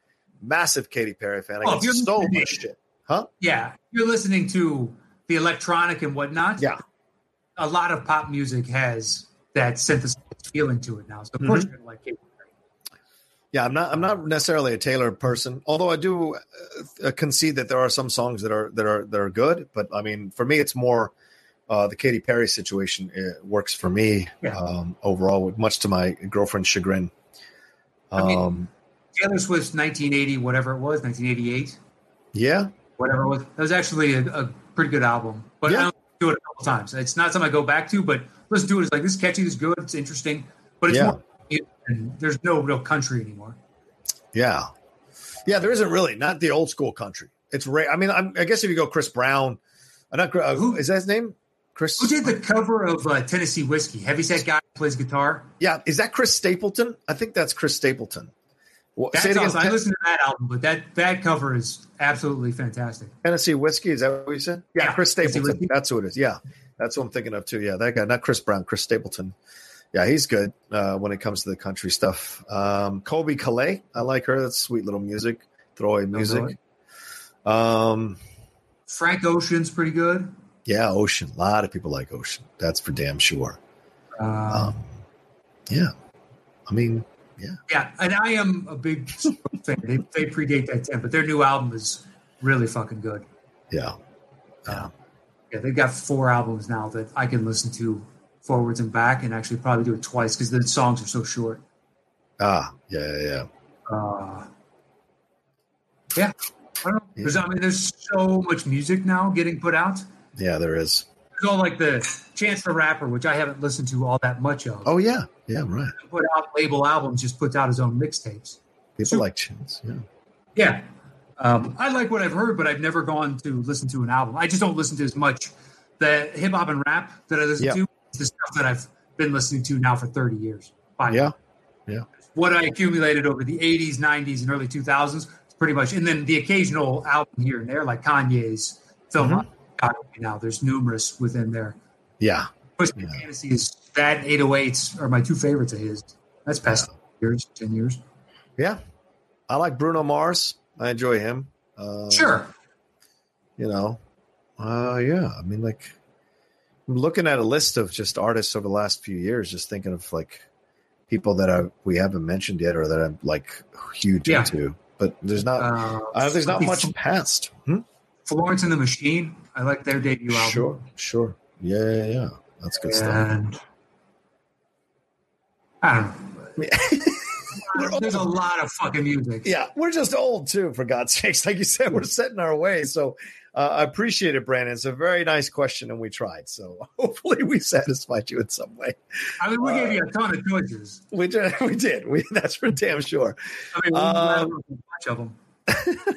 massive 0.43 0.91
Katy 0.91 1.15
Perry 1.15 1.43
fan. 1.43 1.57
I 1.59 1.63
Oh, 1.67 1.81
get 1.81 1.93
so 1.95 2.27
much 2.31 2.49
shit. 2.49 2.79
Huh? 3.05 3.27
Yeah, 3.41 3.73
you're 3.93 4.07
listening 4.07 4.47
to 4.49 4.93
the 5.29 5.37
electronic 5.37 6.03
and 6.03 6.15
whatnot. 6.15 6.61
Yeah. 6.61 6.79
a 7.57 7.67
lot 7.69 7.91
of 7.93 8.05
pop 8.05 8.31
music 8.31 8.67
has 8.69 9.27
that 9.55 9.79
synthesized 9.79 10.19
feeling 10.53 10.81
to 10.81 10.99
it 10.99 11.09
now. 11.09 11.23
So 11.23 11.31
of 11.35 11.41
Mm-hmm. 11.41 11.47
course 11.47 11.65
you're 11.65 11.73
gonna 11.75 11.85
like 11.87 12.05
Katy. 12.05 12.17
Yeah, 13.53 13.65
I'm 13.67 13.75
not. 13.75 13.93
I'm 13.93 14.01
not 14.01 14.27
necessarily 14.27 14.73
a 14.73 14.79
Taylor 14.79 15.13
person, 15.13 15.63
although 15.67 15.91
I 15.91 15.97
do 15.97 16.37
uh, 17.05 17.11
concede 17.13 17.57
that 17.57 17.69
there 17.69 17.79
are 17.79 17.91
some 17.91 18.09
songs 18.09 18.41
that 18.43 18.51
are 18.51 18.71
that 18.75 18.87
are 18.87 19.05
that 19.05 19.21
are 19.21 19.29
good. 19.31 19.69
But 19.75 19.89
I 19.95 20.01
mean, 20.01 20.31
for 20.31 20.47
me, 20.47 20.59
it's 20.59 20.75
more 20.75 21.13
uh, 21.69 21.87
the 21.87 21.97
Katy 21.97 22.21
Perry 22.21 22.49
situation 22.49 23.13
uh, 23.17 23.45
works 23.47 23.75
for 23.75 23.91
me 23.91 24.29
Yeah. 24.43 24.57
um, 24.57 24.97
overall, 25.03 25.53
much 25.59 25.81
to 25.81 25.89
my 25.89 26.13
girlfriend's 26.13 26.69
chagrin. 26.69 27.11
I 28.11 28.23
mean- 28.27 28.39
Um, 28.39 28.69
Taylor 29.15 29.39
Swift's 29.39 29.75
1980, 29.75 30.39
whatever 30.39 30.73
it 30.73 30.79
was, 30.79 31.03
1988, 31.03 31.79
yeah, 32.33 32.69
whatever 32.97 33.25
it 33.25 33.29
was. 33.29 33.43
That 33.43 33.59
was 33.59 33.73
actually 33.73 34.15
a, 34.15 34.21
a 34.27 34.51
pretty 34.75 34.91
good 34.91 35.03
album. 35.03 35.45
But 35.61 35.73
Yeah. 35.73 35.79
I 35.79 35.83
don't 35.85 35.97
do 36.21 36.31
it 36.31 36.39
a 36.39 36.41
couple 36.41 36.65
times. 36.65 36.95
It's 36.95 37.17
not 37.17 37.33
something 37.33 37.49
I 37.49 37.53
go 37.53 37.63
back 37.63 37.91
to, 37.91 38.03
but 38.03 38.23
listen 38.49 38.69
to 38.71 38.79
it. 38.81 38.83
It's 38.85 38.93
like 38.93 39.03
this 39.03 39.15
is 39.15 39.21
catchy, 39.21 39.45
this 39.45 39.53
is 39.53 39.59
good, 39.59 39.75
it's 39.79 39.95
interesting, 39.95 40.47
but 40.81 40.89
it's 40.91 40.99
Yeah. 40.99 41.05
more. 41.13 41.23
And 41.89 42.19
there's 42.19 42.43
no 42.45 42.61
real 42.61 42.79
country 42.81 43.21
anymore. 43.21 43.55
yeah, 44.35 44.67
yeah. 45.47 45.59
There 45.59 45.73
isn't 45.73 45.91
really 45.91 46.15
not 46.17 46.41
the 46.41 46.51
old 46.51 46.71
school 46.71 46.93
country. 46.93 47.29
It's 47.51 47.67
rare. 47.67 47.91
I 47.91 47.97
mean, 47.97 48.11
I'm, 48.11 48.33
I 48.39 48.45
guess 48.45 48.65
if 48.65 48.71
you 48.71 48.77
go 48.77 48.87
Chris 48.87 49.09
Brown, 49.09 49.59
uh, 50.13 50.17
not 50.17 50.35
uh, 50.37 50.55
Who- 50.55 50.77
is 50.77 50.87
that 50.89 50.95
his 50.97 51.07
name? 51.07 51.35
Chris. 51.75 51.99
Who 52.01 52.07
did 52.07 52.25
the 52.25 52.35
cover 52.39 52.85
of 52.85 53.07
uh, 53.07 53.23
Tennessee 53.23 53.63
Whiskey? 53.63 53.99
Heavyset 53.99 54.45
guy 54.45 54.61
plays 54.75 54.95
guitar. 54.97 55.43
Yeah, 55.59 55.81
is 55.87 55.97
that 55.97 56.13
Chris 56.13 56.35
Stapleton? 56.35 56.97
I 57.09 57.15
think 57.15 57.35
that's 57.35 57.53
Chris 57.55 57.75
Stapleton. 57.77 58.31
Well, 58.95 59.09
That's 59.11 59.25
say 59.25 59.31
it 59.31 59.37
again. 59.37 59.47
awesome. 59.49 59.61
I 59.61 59.71
listened 59.71 59.95
to 59.95 60.11
that 60.11 60.21
album, 60.27 60.49
but 60.49 60.61
that 60.61 60.95
that 60.97 61.23
cover 61.23 61.55
is 61.57 61.87
absolutely 61.99 62.53
fantastic. 62.53 63.09
Tennessee 63.25 63.55
whiskey. 63.55 63.89
Is 63.89 64.01
that 64.01 64.27
what 64.27 64.33
you 64.35 64.39
said? 64.39 64.63
Yeah, 64.75 64.85
Yeah, 64.85 64.93
Chris 64.93 65.13
Stapleton. 65.13 65.67
That's 65.71 65.89
who 65.89 65.99
it 66.01 66.05
is. 66.05 66.17
Yeah, 66.17 66.39
that's 66.79 66.99
what 66.99 67.05
I'm 67.05 67.11
thinking 67.11 67.33
of 67.33 67.47
too. 67.47 67.63
Yeah, 67.63 67.77
that 67.79 67.95
guy, 67.95 68.05
not 68.05 68.21
Chris 68.21 68.41
Brown, 68.41 68.65
Chris 68.65 68.83
Stapleton. 68.83 69.33
Yeah, 69.93 70.07
he's 70.07 70.27
good 70.27 70.53
uh, 70.71 70.97
when 70.97 71.13
it 71.13 71.21
comes 71.21 71.43
to 71.45 71.51
the 71.51 71.57
country 71.57 71.91
stuff. 71.91 72.43
Um, 72.51 73.03
Colbie 73.03 73.39
Caillat, 73.39 73.83
I 73.95 74.01
like 74.01 74.25
her. 74.25 74.41
That's 74.41 74.57
sweet 74.59 74.85
little 74.85 75.01
music, 75.01 75.41
throwaway 75.77 76.07
music. 76.07 76.57
Um, 77.45 78.17
Frank 78.87 79.25
Ocean's 79.25 79.71
pretty 79.71 79.91
good. 79.91 80.33
yeah, 80.65 80.91
Ocean. 80.91 81.31
A 81.35 81.39
lot 81.39 81.65
of 81.65 81.73
people 81.73 81.91
like 81.91 82.13
Ocean. 82.13 82.45
That's 82.59 82.81
for 82.81 82.93
damn 82.93 83.19
sure. 83.19 83.59
Um, 84.19 84.29
Um, 84.29 84.75
yeah, 85.71 85.89
I 86.71 86.75
mean, 86.75 87.05
yeah, 87.39 87.57
yeah. 87.71 87.91
and 88.01 88.15
I 88.15 88.31
am 88.33 88.67
a 88.71 88.77
big 88.77 89.09
Stroke 89.11 89.37
fan. 89.65 89.77
They, 89.85 89.97
they 89.97 90.31
predate 90.31 90.67
that 90.67 90.85
ten, 90.85 91.01
but 91.01 91.11
their 91.11 91.27
new 91.27 91.43
album 91.43 91.73
is 91.75 92.07
really 92.41 92.67
fucking 92.67 93.01
good. 93.01 93.25
yeah, 93.71 93.95
Yeah, 94.67 94.89
they've 95.61 95.75
got 95.75 95.91
four 95.93 96.31
albums 96.31 96.69
now 96.69 96.89
that 96.91 97.09
I 97.17 97.27
can 97.27 97.45
listen 97.45 97.71
to 97.73 98.05
forwards 98.43 98.81
and 98.81 98.93
back, 98.93 99.23
and 99.23 99.33
actually 99.33 99.57
probably 99.59 99.85
do 99.85 99.95
it 99.95 100.03
twice 100.03 100.37
because 100.37 100.51
the 100.51 100.63
songs 100.63 101.03
are 101.03 101.07
so 101.07 101.25
short. 101.25 101.61
ah, 102.41 102.75
yeah, 102.89 103.01
yeah, 103.17 103.23
yeah. 103.23 103.45
Uh, 103.97 104.45
yeah, 106.17 106.33
I 106.85 106.91
don't 106.91 106.95
know. 106.95 107.01
There's, 107.17 107.37
I 107.37 107.47
mean, 107.49 107.61
there's 107.61 107.93
so 108.13 108.43
much 108.43 108.67
music 108.67 109.05
now 109.05 109.31
getting 109.31 109.61
put 109.61 109.75
out. 109.75 109.99
Yeah, 110.37 110.59
there 110.59 110.77
is. 110.77 111.07
There's 111.31 111.51
all 111.51 111.59
like 111.59 111.79
the 111.79 112.07
Chance 112.35 112.63
the 112.63 112.73
Rapper, 112.73 113.09
which 113.09 113.27
I 113.27 113.35
haven't 113.35 113.61
listened 113.61 113.89
to 113.89 114.07
all 114.07 114.19
that 114.23 114.43
much 114.43 114.67
of. 114.67 114.83
Oh 114.87 114.99
yeah, 114.99 115.23
yeah, 115.47 115.63
right. 115.67 115.91
Put 116.11 116.25
out 116.37 116.49
label 116.57 116.87
albums, 116.87 117.23
just 117.23 117.39
puts 117.39 117.57
out 117.57 117.69
his 117.69 117.81
own 117.81 117.99
mixtapes. 117.99 118.59
People 118.97 119.07
So- 119.07 119.19
like 119.19 119.35
Chance, 119.37 119.81
Yeah. 119.85 119.95
Yeah. 120.55 120.83
Um, 121.39 121.75
I 121.79 121.91
like 121.91 122.11
what 122.11 122.23
I've 122.23 122.33
heard, 122.33 122.57
but 122.57 122.67
I've 122.69 122.79
never 122.81 123.03
gone 123.03 123.37
to 123.39 123.63
listen 123.63 123.89
to 123.89 124.03
an 124.05 124.11
album. 124.11 124.37
I 124.37 124.47
just 124.47 124.61
don't 124.61 124.77
listen 124.77 124.97
to 124.99 125.05
as 125.05 125.17
much 125.17 125.51
the 125.99 126.31
hip 126.35 126.53
hop 126.53 126.69
and 126.69 126.83
rap 126.87 127.11
that 127.29 127.41
I 127.41 127.45
listen 127.45 127.67
Yeah. 127.67 127.73
to. 127.75 127.87
The 128.19 128.27
stuff 128.27 128.55
that 128.57 128.67
I've 128.67 128.87
been 129.17 129.33
listening 129.33 129.63
to 129.65 129.79
now 129.79 129.97
for 129.97 130.07
30 130.07 130.37
years. 130.37 130.73
Five 130.99 131.15
Yeah. 131.15 131.31
What 132.35 132.55
I 132.55 132.65
accumulated 132.65 133.27
over 133.27 133.45
the 133.45 133.59
80s, 133.59 133.97
90s, 133.97 134.43
and 134.43 134.51
early 134.51 134.69
2000s, 134.69 135.15
is 135.15 135.29
pretty 135.59 135.75
much. 135.75 135.93
And 135.93 136.07
then 136.07 136.25
the 136.25 136.39
occasional 136.39 137.07
album 137.07 137.45
here 137.45 137.61
and 137.61 137.69
there, 137.69 137.85
like 137.85 138.03
Kanye's 138.03 138.81
film. 139.11 139.31
Mm-hmm. 139.31 140.23
Now 140.23 140.39
there's 140.39 140.63
numerous 140.63 141.21
within 141.21 141.51
there. 141.51 141.75
Yeah. 142.19 142.47
Push 142.79 142.91
Yeah. 142.97 143.07
Fantasy 143.21 143.51
is 143.51 143.75
that 143.95 144.25
808s 144.25 145.01
are 145.01 145.09
my 145.09 145.21
two 145.21 145.35
favorites 145.35 145.73
of 145.73 145.81
his. 145.81 146.03
That's 146.47 146.59
past 146.59 146.91
years, 147.21 147.45
10 147.55 147.75
years. 147.75 147.99
Yeah. 148.57 148.79
I 149.49 149.57
like 149.57 149.79
Bruno 149.79 150.03
Mars. 150.03 150.55
I 150.79 150.91
enjoy 150.91 151.19
him. 151.19 151.49
Uh, 151.77 152.11
Sure. 152.11 152.47
You 153.59 153.69
know, 153.69 153.99
uh, 154.59 154.99
yeah. 154.99 155.31
I 155.39 155.43
mean, 155.43 155.63
like, 155.63 155.93
I'm 156.89 156.97
looking 156.97 157.27
at 157.27 157.39
a 157.39 157.43
list 157.45 157.77
of 157.77 157.91
just 157.93 158.19
artists 158.19 158.57
over 158.57 158.65
the 158.67 158.73
last 158.75 159.05
few 159.05 159.17
years, 159.17 159.51
just 159.51 159.69
thinking 159.71 159.93
of 159.93 160.13
like 160.13 160.43
people 161.09 161.35
that 161.37 161.49
I, 161.51 161.65
we 161.85 161.97
haven't 161.97 162.25
mentioned 162.27 162.61
yet 162.61 162.75
or 162.77 162.89
that 162.89 163.01
I'm 163.01 163.19
like 163.23 163.63
huge 163.95 164.29
Yeah. 164.29 164.41
into. 164.41 164.75
But 164.99 165.17
there's 165.23 165.45
not, 165.45 165.63
Uh, 165.63 166.01
uh, 166.15 166.29
there's 166.31 166.47
not 166.47 166.63
much 166.63 166.93
past. 166.95 167.51
Hmm? 167.67 167.79
Florence 168.25 168.63
and 168.63 168.71
the 168.73 168.77
Machine. 168.77 169.35
I 169.55 169.63
like 169.63 169.85
their 169.85 170.01
debut 170.01 170.35
album. 170.35 170.51
Sure, 170.51 170.81
sure. 170.97 171.37
Yeah, 171.61 171.79
yeah, 171.93 172.07
yeah. 172.07 172.29
That's 172.63 172.79
good 172.79 172.95
stuff. 172.95 173.61
I 175.83 175.95
don't 175.95 176.59
know. 176.59 176.69
There's 178.01 178.15
a 178.15 178.23
lot 178.23 178.61
of 178.63 178.71
fucking 178.73 179.03
music. 179.03 179.43
Yeah, 179.47 179.69
we're 179.77 179.91
just 179.91 180.15
old 180.15 180.47
too, 180.47 180.73
for 180.75 180.85
God's 180.85 181.13
sakes. 181.19 181.45
Like 181.47 181.57
you 181.59 181.65
said, 181.65 181.93
we're 181.93 182.05
setting 182.05 182.39
our 182.39 182.55
way. 182.55 182.85
So 182.85 183.17
uh, 183.55 183.69
I 183.71 183.83
appreciate 183.83 184.35
it, 184.35 184.47
Brandon. 184.47 184.73
It's 184.73 184.85
a 184.87 184.93
very 184.93 185.25
nice 185.25 185.51
question, 185.51 185.91
and 185.91 186.01
we 186.01 186.09
tried. 186.09 186.49
So 186.49 186.89
hopefully 186.99 187.43
we 187.43 187.59
satisfied 187.61 188.31
you 188.31 188.41
in 188.41 188.49
some 188.49 188.77
way. 188.77 188.95
I 189.41 189.51
mean, 189.51 189.63
we 189.63 189.73
Uh, 189.73 189.75
gave 189.77 189.93
you 189.93 190.03
a 190.07 190.11
ton 190.11 190.35
of 190.37 190.47
choices. 190.47 191.03
We 191.11 191.29
did. 191.29 191.55
We 191.61 191.77
did. 191.77 192.07
We 192.09 192.25
that's 192.31 192.55
for 192.55 192.71
damn 192.71 193.01
sure. 193.01 193.37
I 193.75 193.81
mean, 193.85 193.95
we 193.95 194.01
um, 194.01 194.63
a 194.71 194.75
bunch 194.75 195.07
of 195.09 195.19
them. 195.19 196.17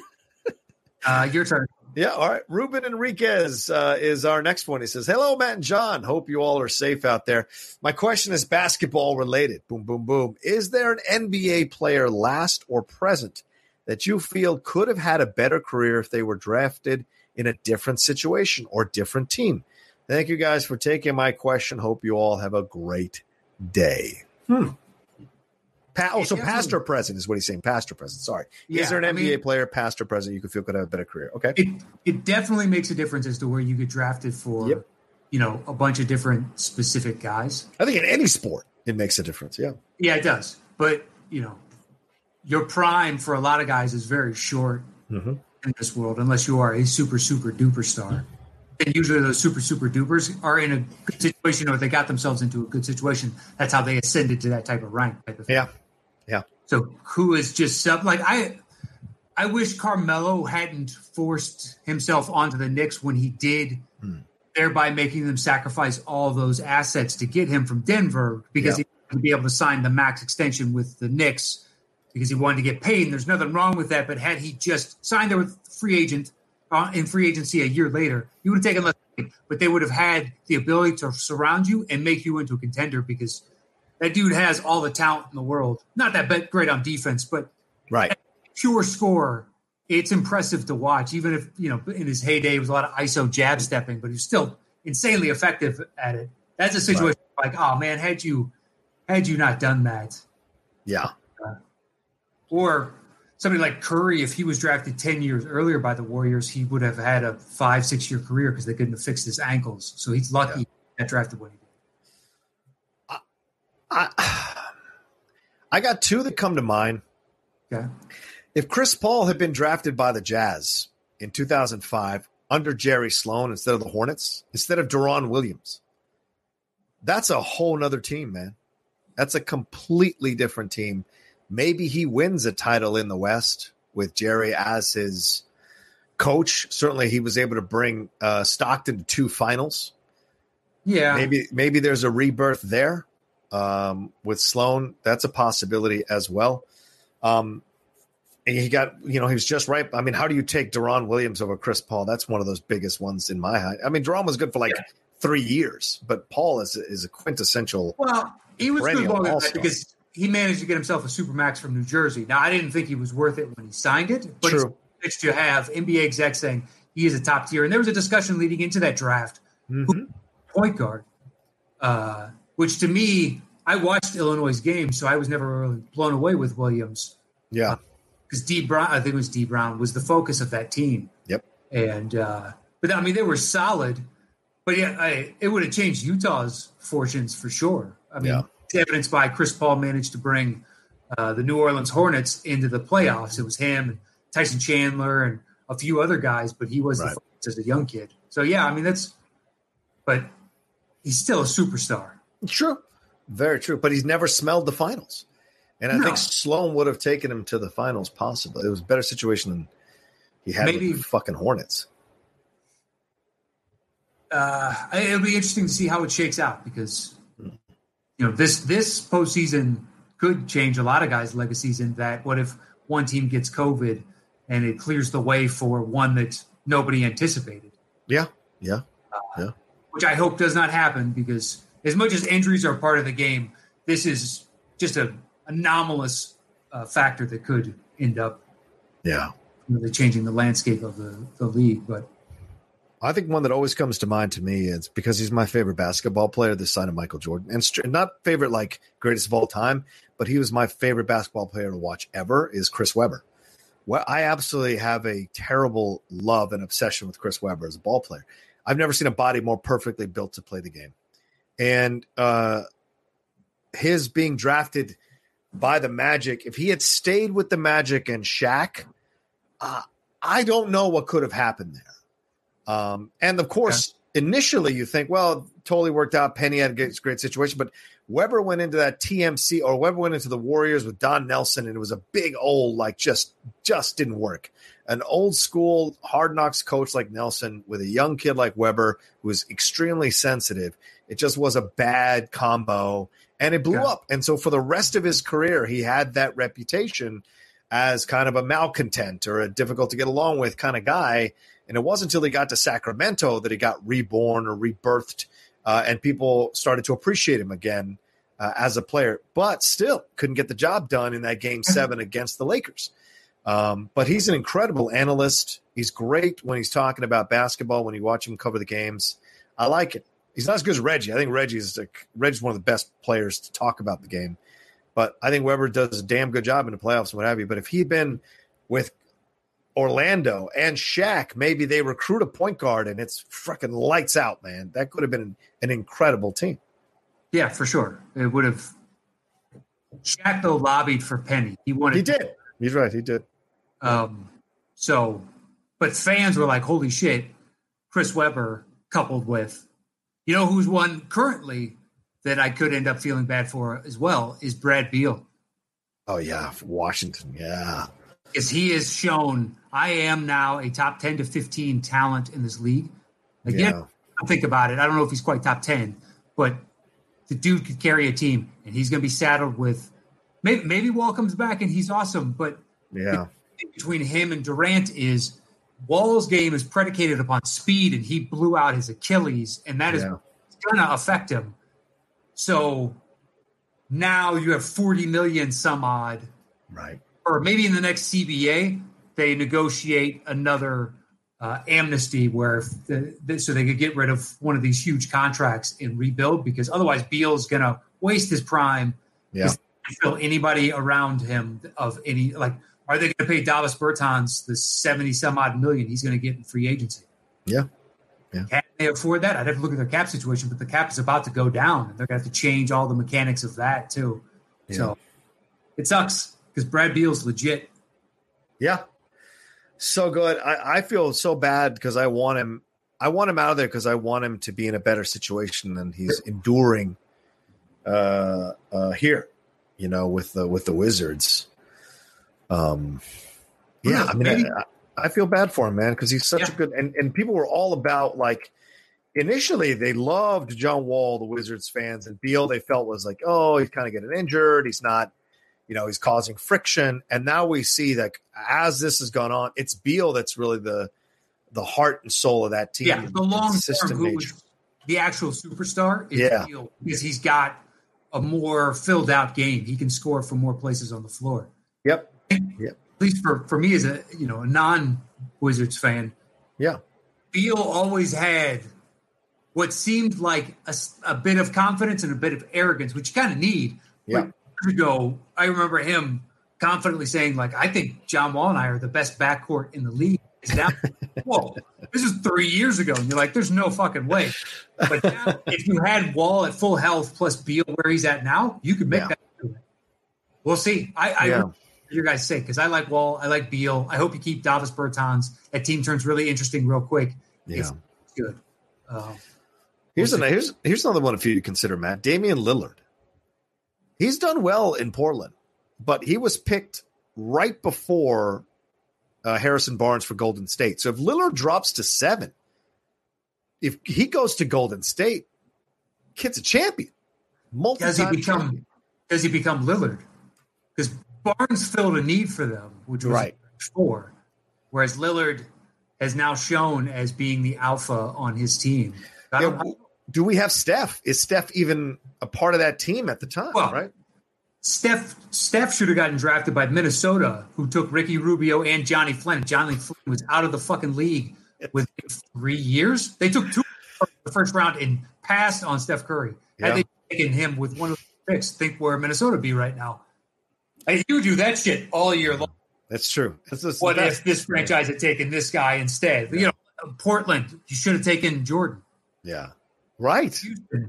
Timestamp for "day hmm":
23.72-24.70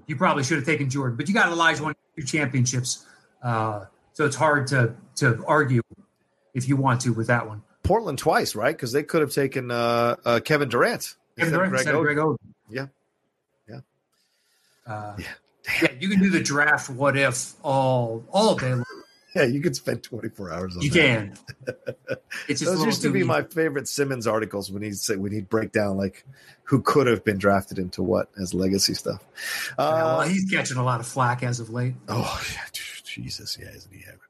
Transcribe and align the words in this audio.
You 0.06 0.15
probably 0.15 0.43
should 0.43 0.58
have 0.58 0.65
taken 0.65 0.89
Jordan, 0.89 1.15
but 1.15 1.28
you 1.28 1.34
got 1.34 1.50
Elijah 1.50 1.84
won 1.84 1.96
two 2.17 2.24
championships. 2.24 3.06
Uh, 3.41 3.86
so 4.13 4.26
it's 4.26 4.36
hard 4.36 4.67
to 4.67 4.96
to 5.17 5.43
argue 5.48 5.82
if 6.54 6.67
you 6.67 6.76
want 6.76 7.02
to 7.02 7.13
with 7.13 7.28
that 7.28 7.48
one. 7.48 7.62
Portland 7.84 8.17
twice, 8.17 8.56
right? 8.56 8.76
Because 8.76 8.91
they 8.91 9.04
could 9.04 9.22
have 9.22 9.32
taken 9.32 9.72
uh, 9.72 10.15
uh, 10.26 10.39
Kevin 10.43 10.67
Durant. 10.67 11.15
Kevin 11.38 11.54
Durant 11.54 11.72
Greg 11.72 11.86
Oden. 11.86 12.02
Greg 12.02 12.17
Oden. 12.17 12.38
Yeah. 12.70 12.88
Yeah. 13.70 13.80
Uh, 14.86 15.15
yeah. 15.17 15.26
yeah. 15.82 15.88
You 16.00 16.10
can 16.10 16.20
do 16.20 16.30
the 16.30 16.41
draft 16.41 16.89
what 16.89 17.15
if 17.15 17.54
all 17.63 18.26
all 18.32 18.56
day 18.56 18.74
long. 18.74 18.84
Yeah, 19.38 19.43
you 19.43 19.62
could 19.62 19.76
spend 19.76 20.02
24 20.02 20.52
hours 20.52 20.76
on 20.76 20.82
you 20.82 20.89
that. 20.89 21.00
can. 21.00 21.38
It's 22.47 22.62
Those 22.62 22.84
used 22.86 23.02
to 23.02 23.12
be 23.12 23.23
my 23.23 23.43
favorite 23.43 23.88
Simmons 23.88 24.26
articles 24.26 24.71
when 24.71 24.82
he'd 24.82 24.97
say 24.97 25.15
when 25.15 25.32
he'd 25.32 25.50
break 25.50 25.71
down 25.71 25.97
like 25.97 26.26
who 26.63 26.82
could 26.82 27.08
have 27.08 27.23
been 27.23 27.38
drafted 27.38 27.78
into 27.78 28.02
what 28.02 28.30
as 28.39 28.54
legacy 28.54 28.93
stuff. 28.93 29.23
Uh, 29.78 29.91
yeah, 29.95 30.04
well, 30.04 30.21
he's 30.21 30.50
catching 30.50 30.78
a 30.78 30.84
lot 30.84 31.00
of 31.00 31.08
flack 31.08 31.43
as 31.43 31.60
of 31.60 31.69
late. 31.69 31.95
Oh, 32.08 32.41
yeah, 32.54 32.62
Jesus, 33.04 33.58
yeah, 33.60 33.69
isn't 33.69 33.93
he 33.93 34.04
ever? 34.08 34.21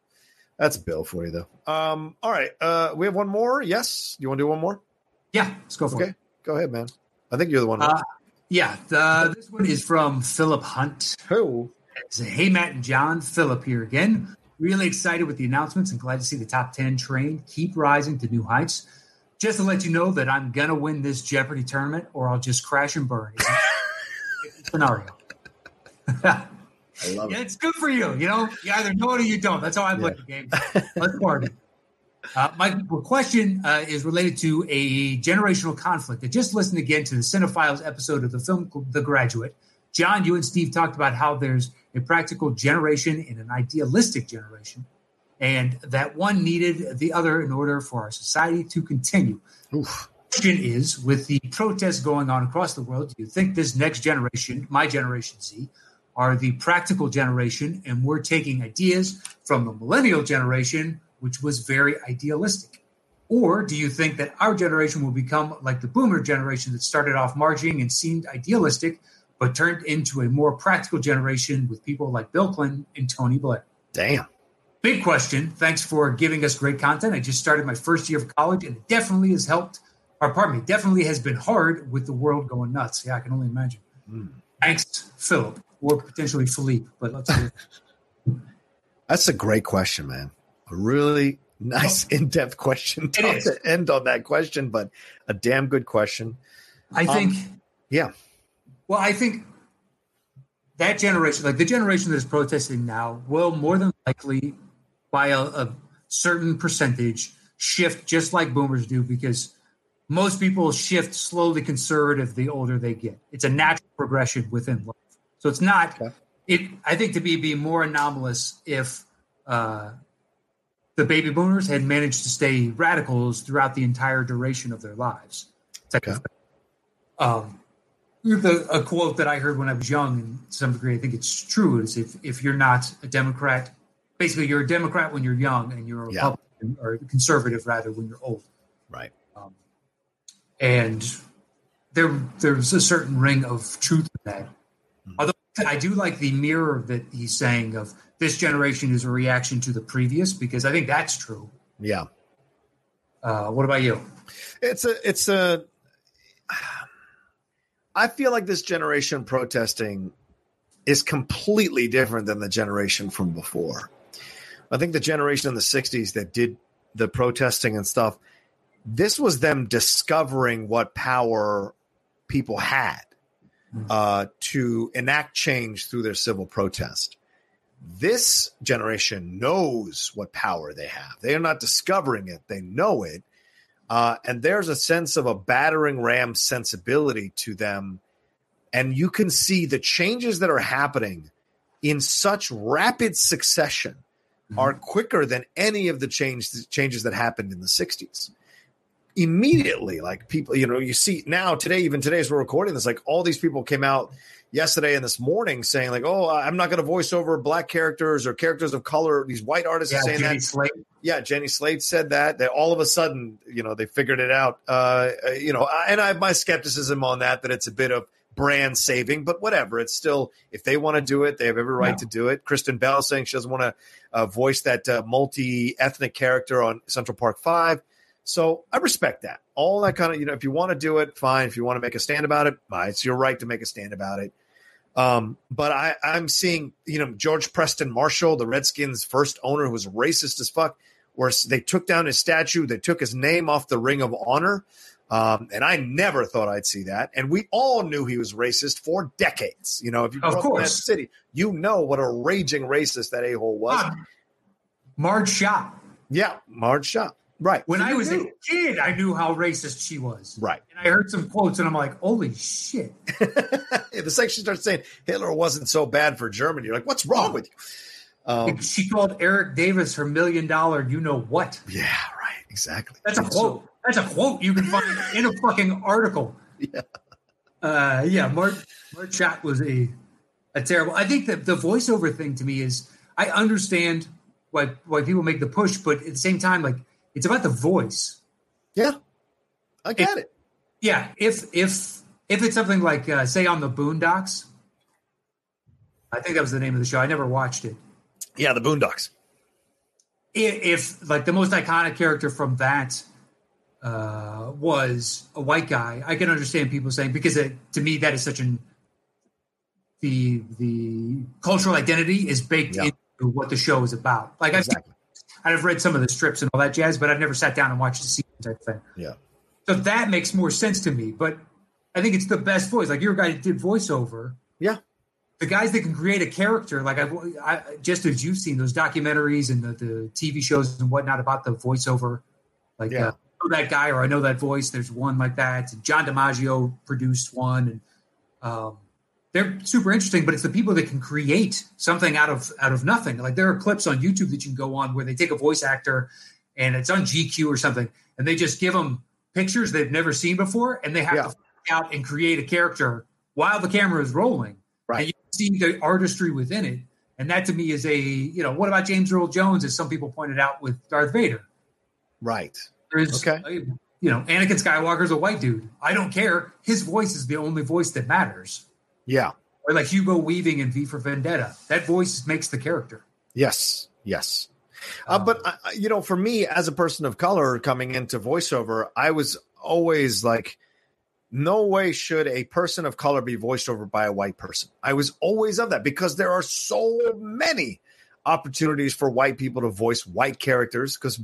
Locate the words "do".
4.43-4.47, 53.09-53.23, 63.63-63.75, 108.87-109.03, 145.77-145.89, 221.01-221.23, 222.05-222.27, 230.75-230.97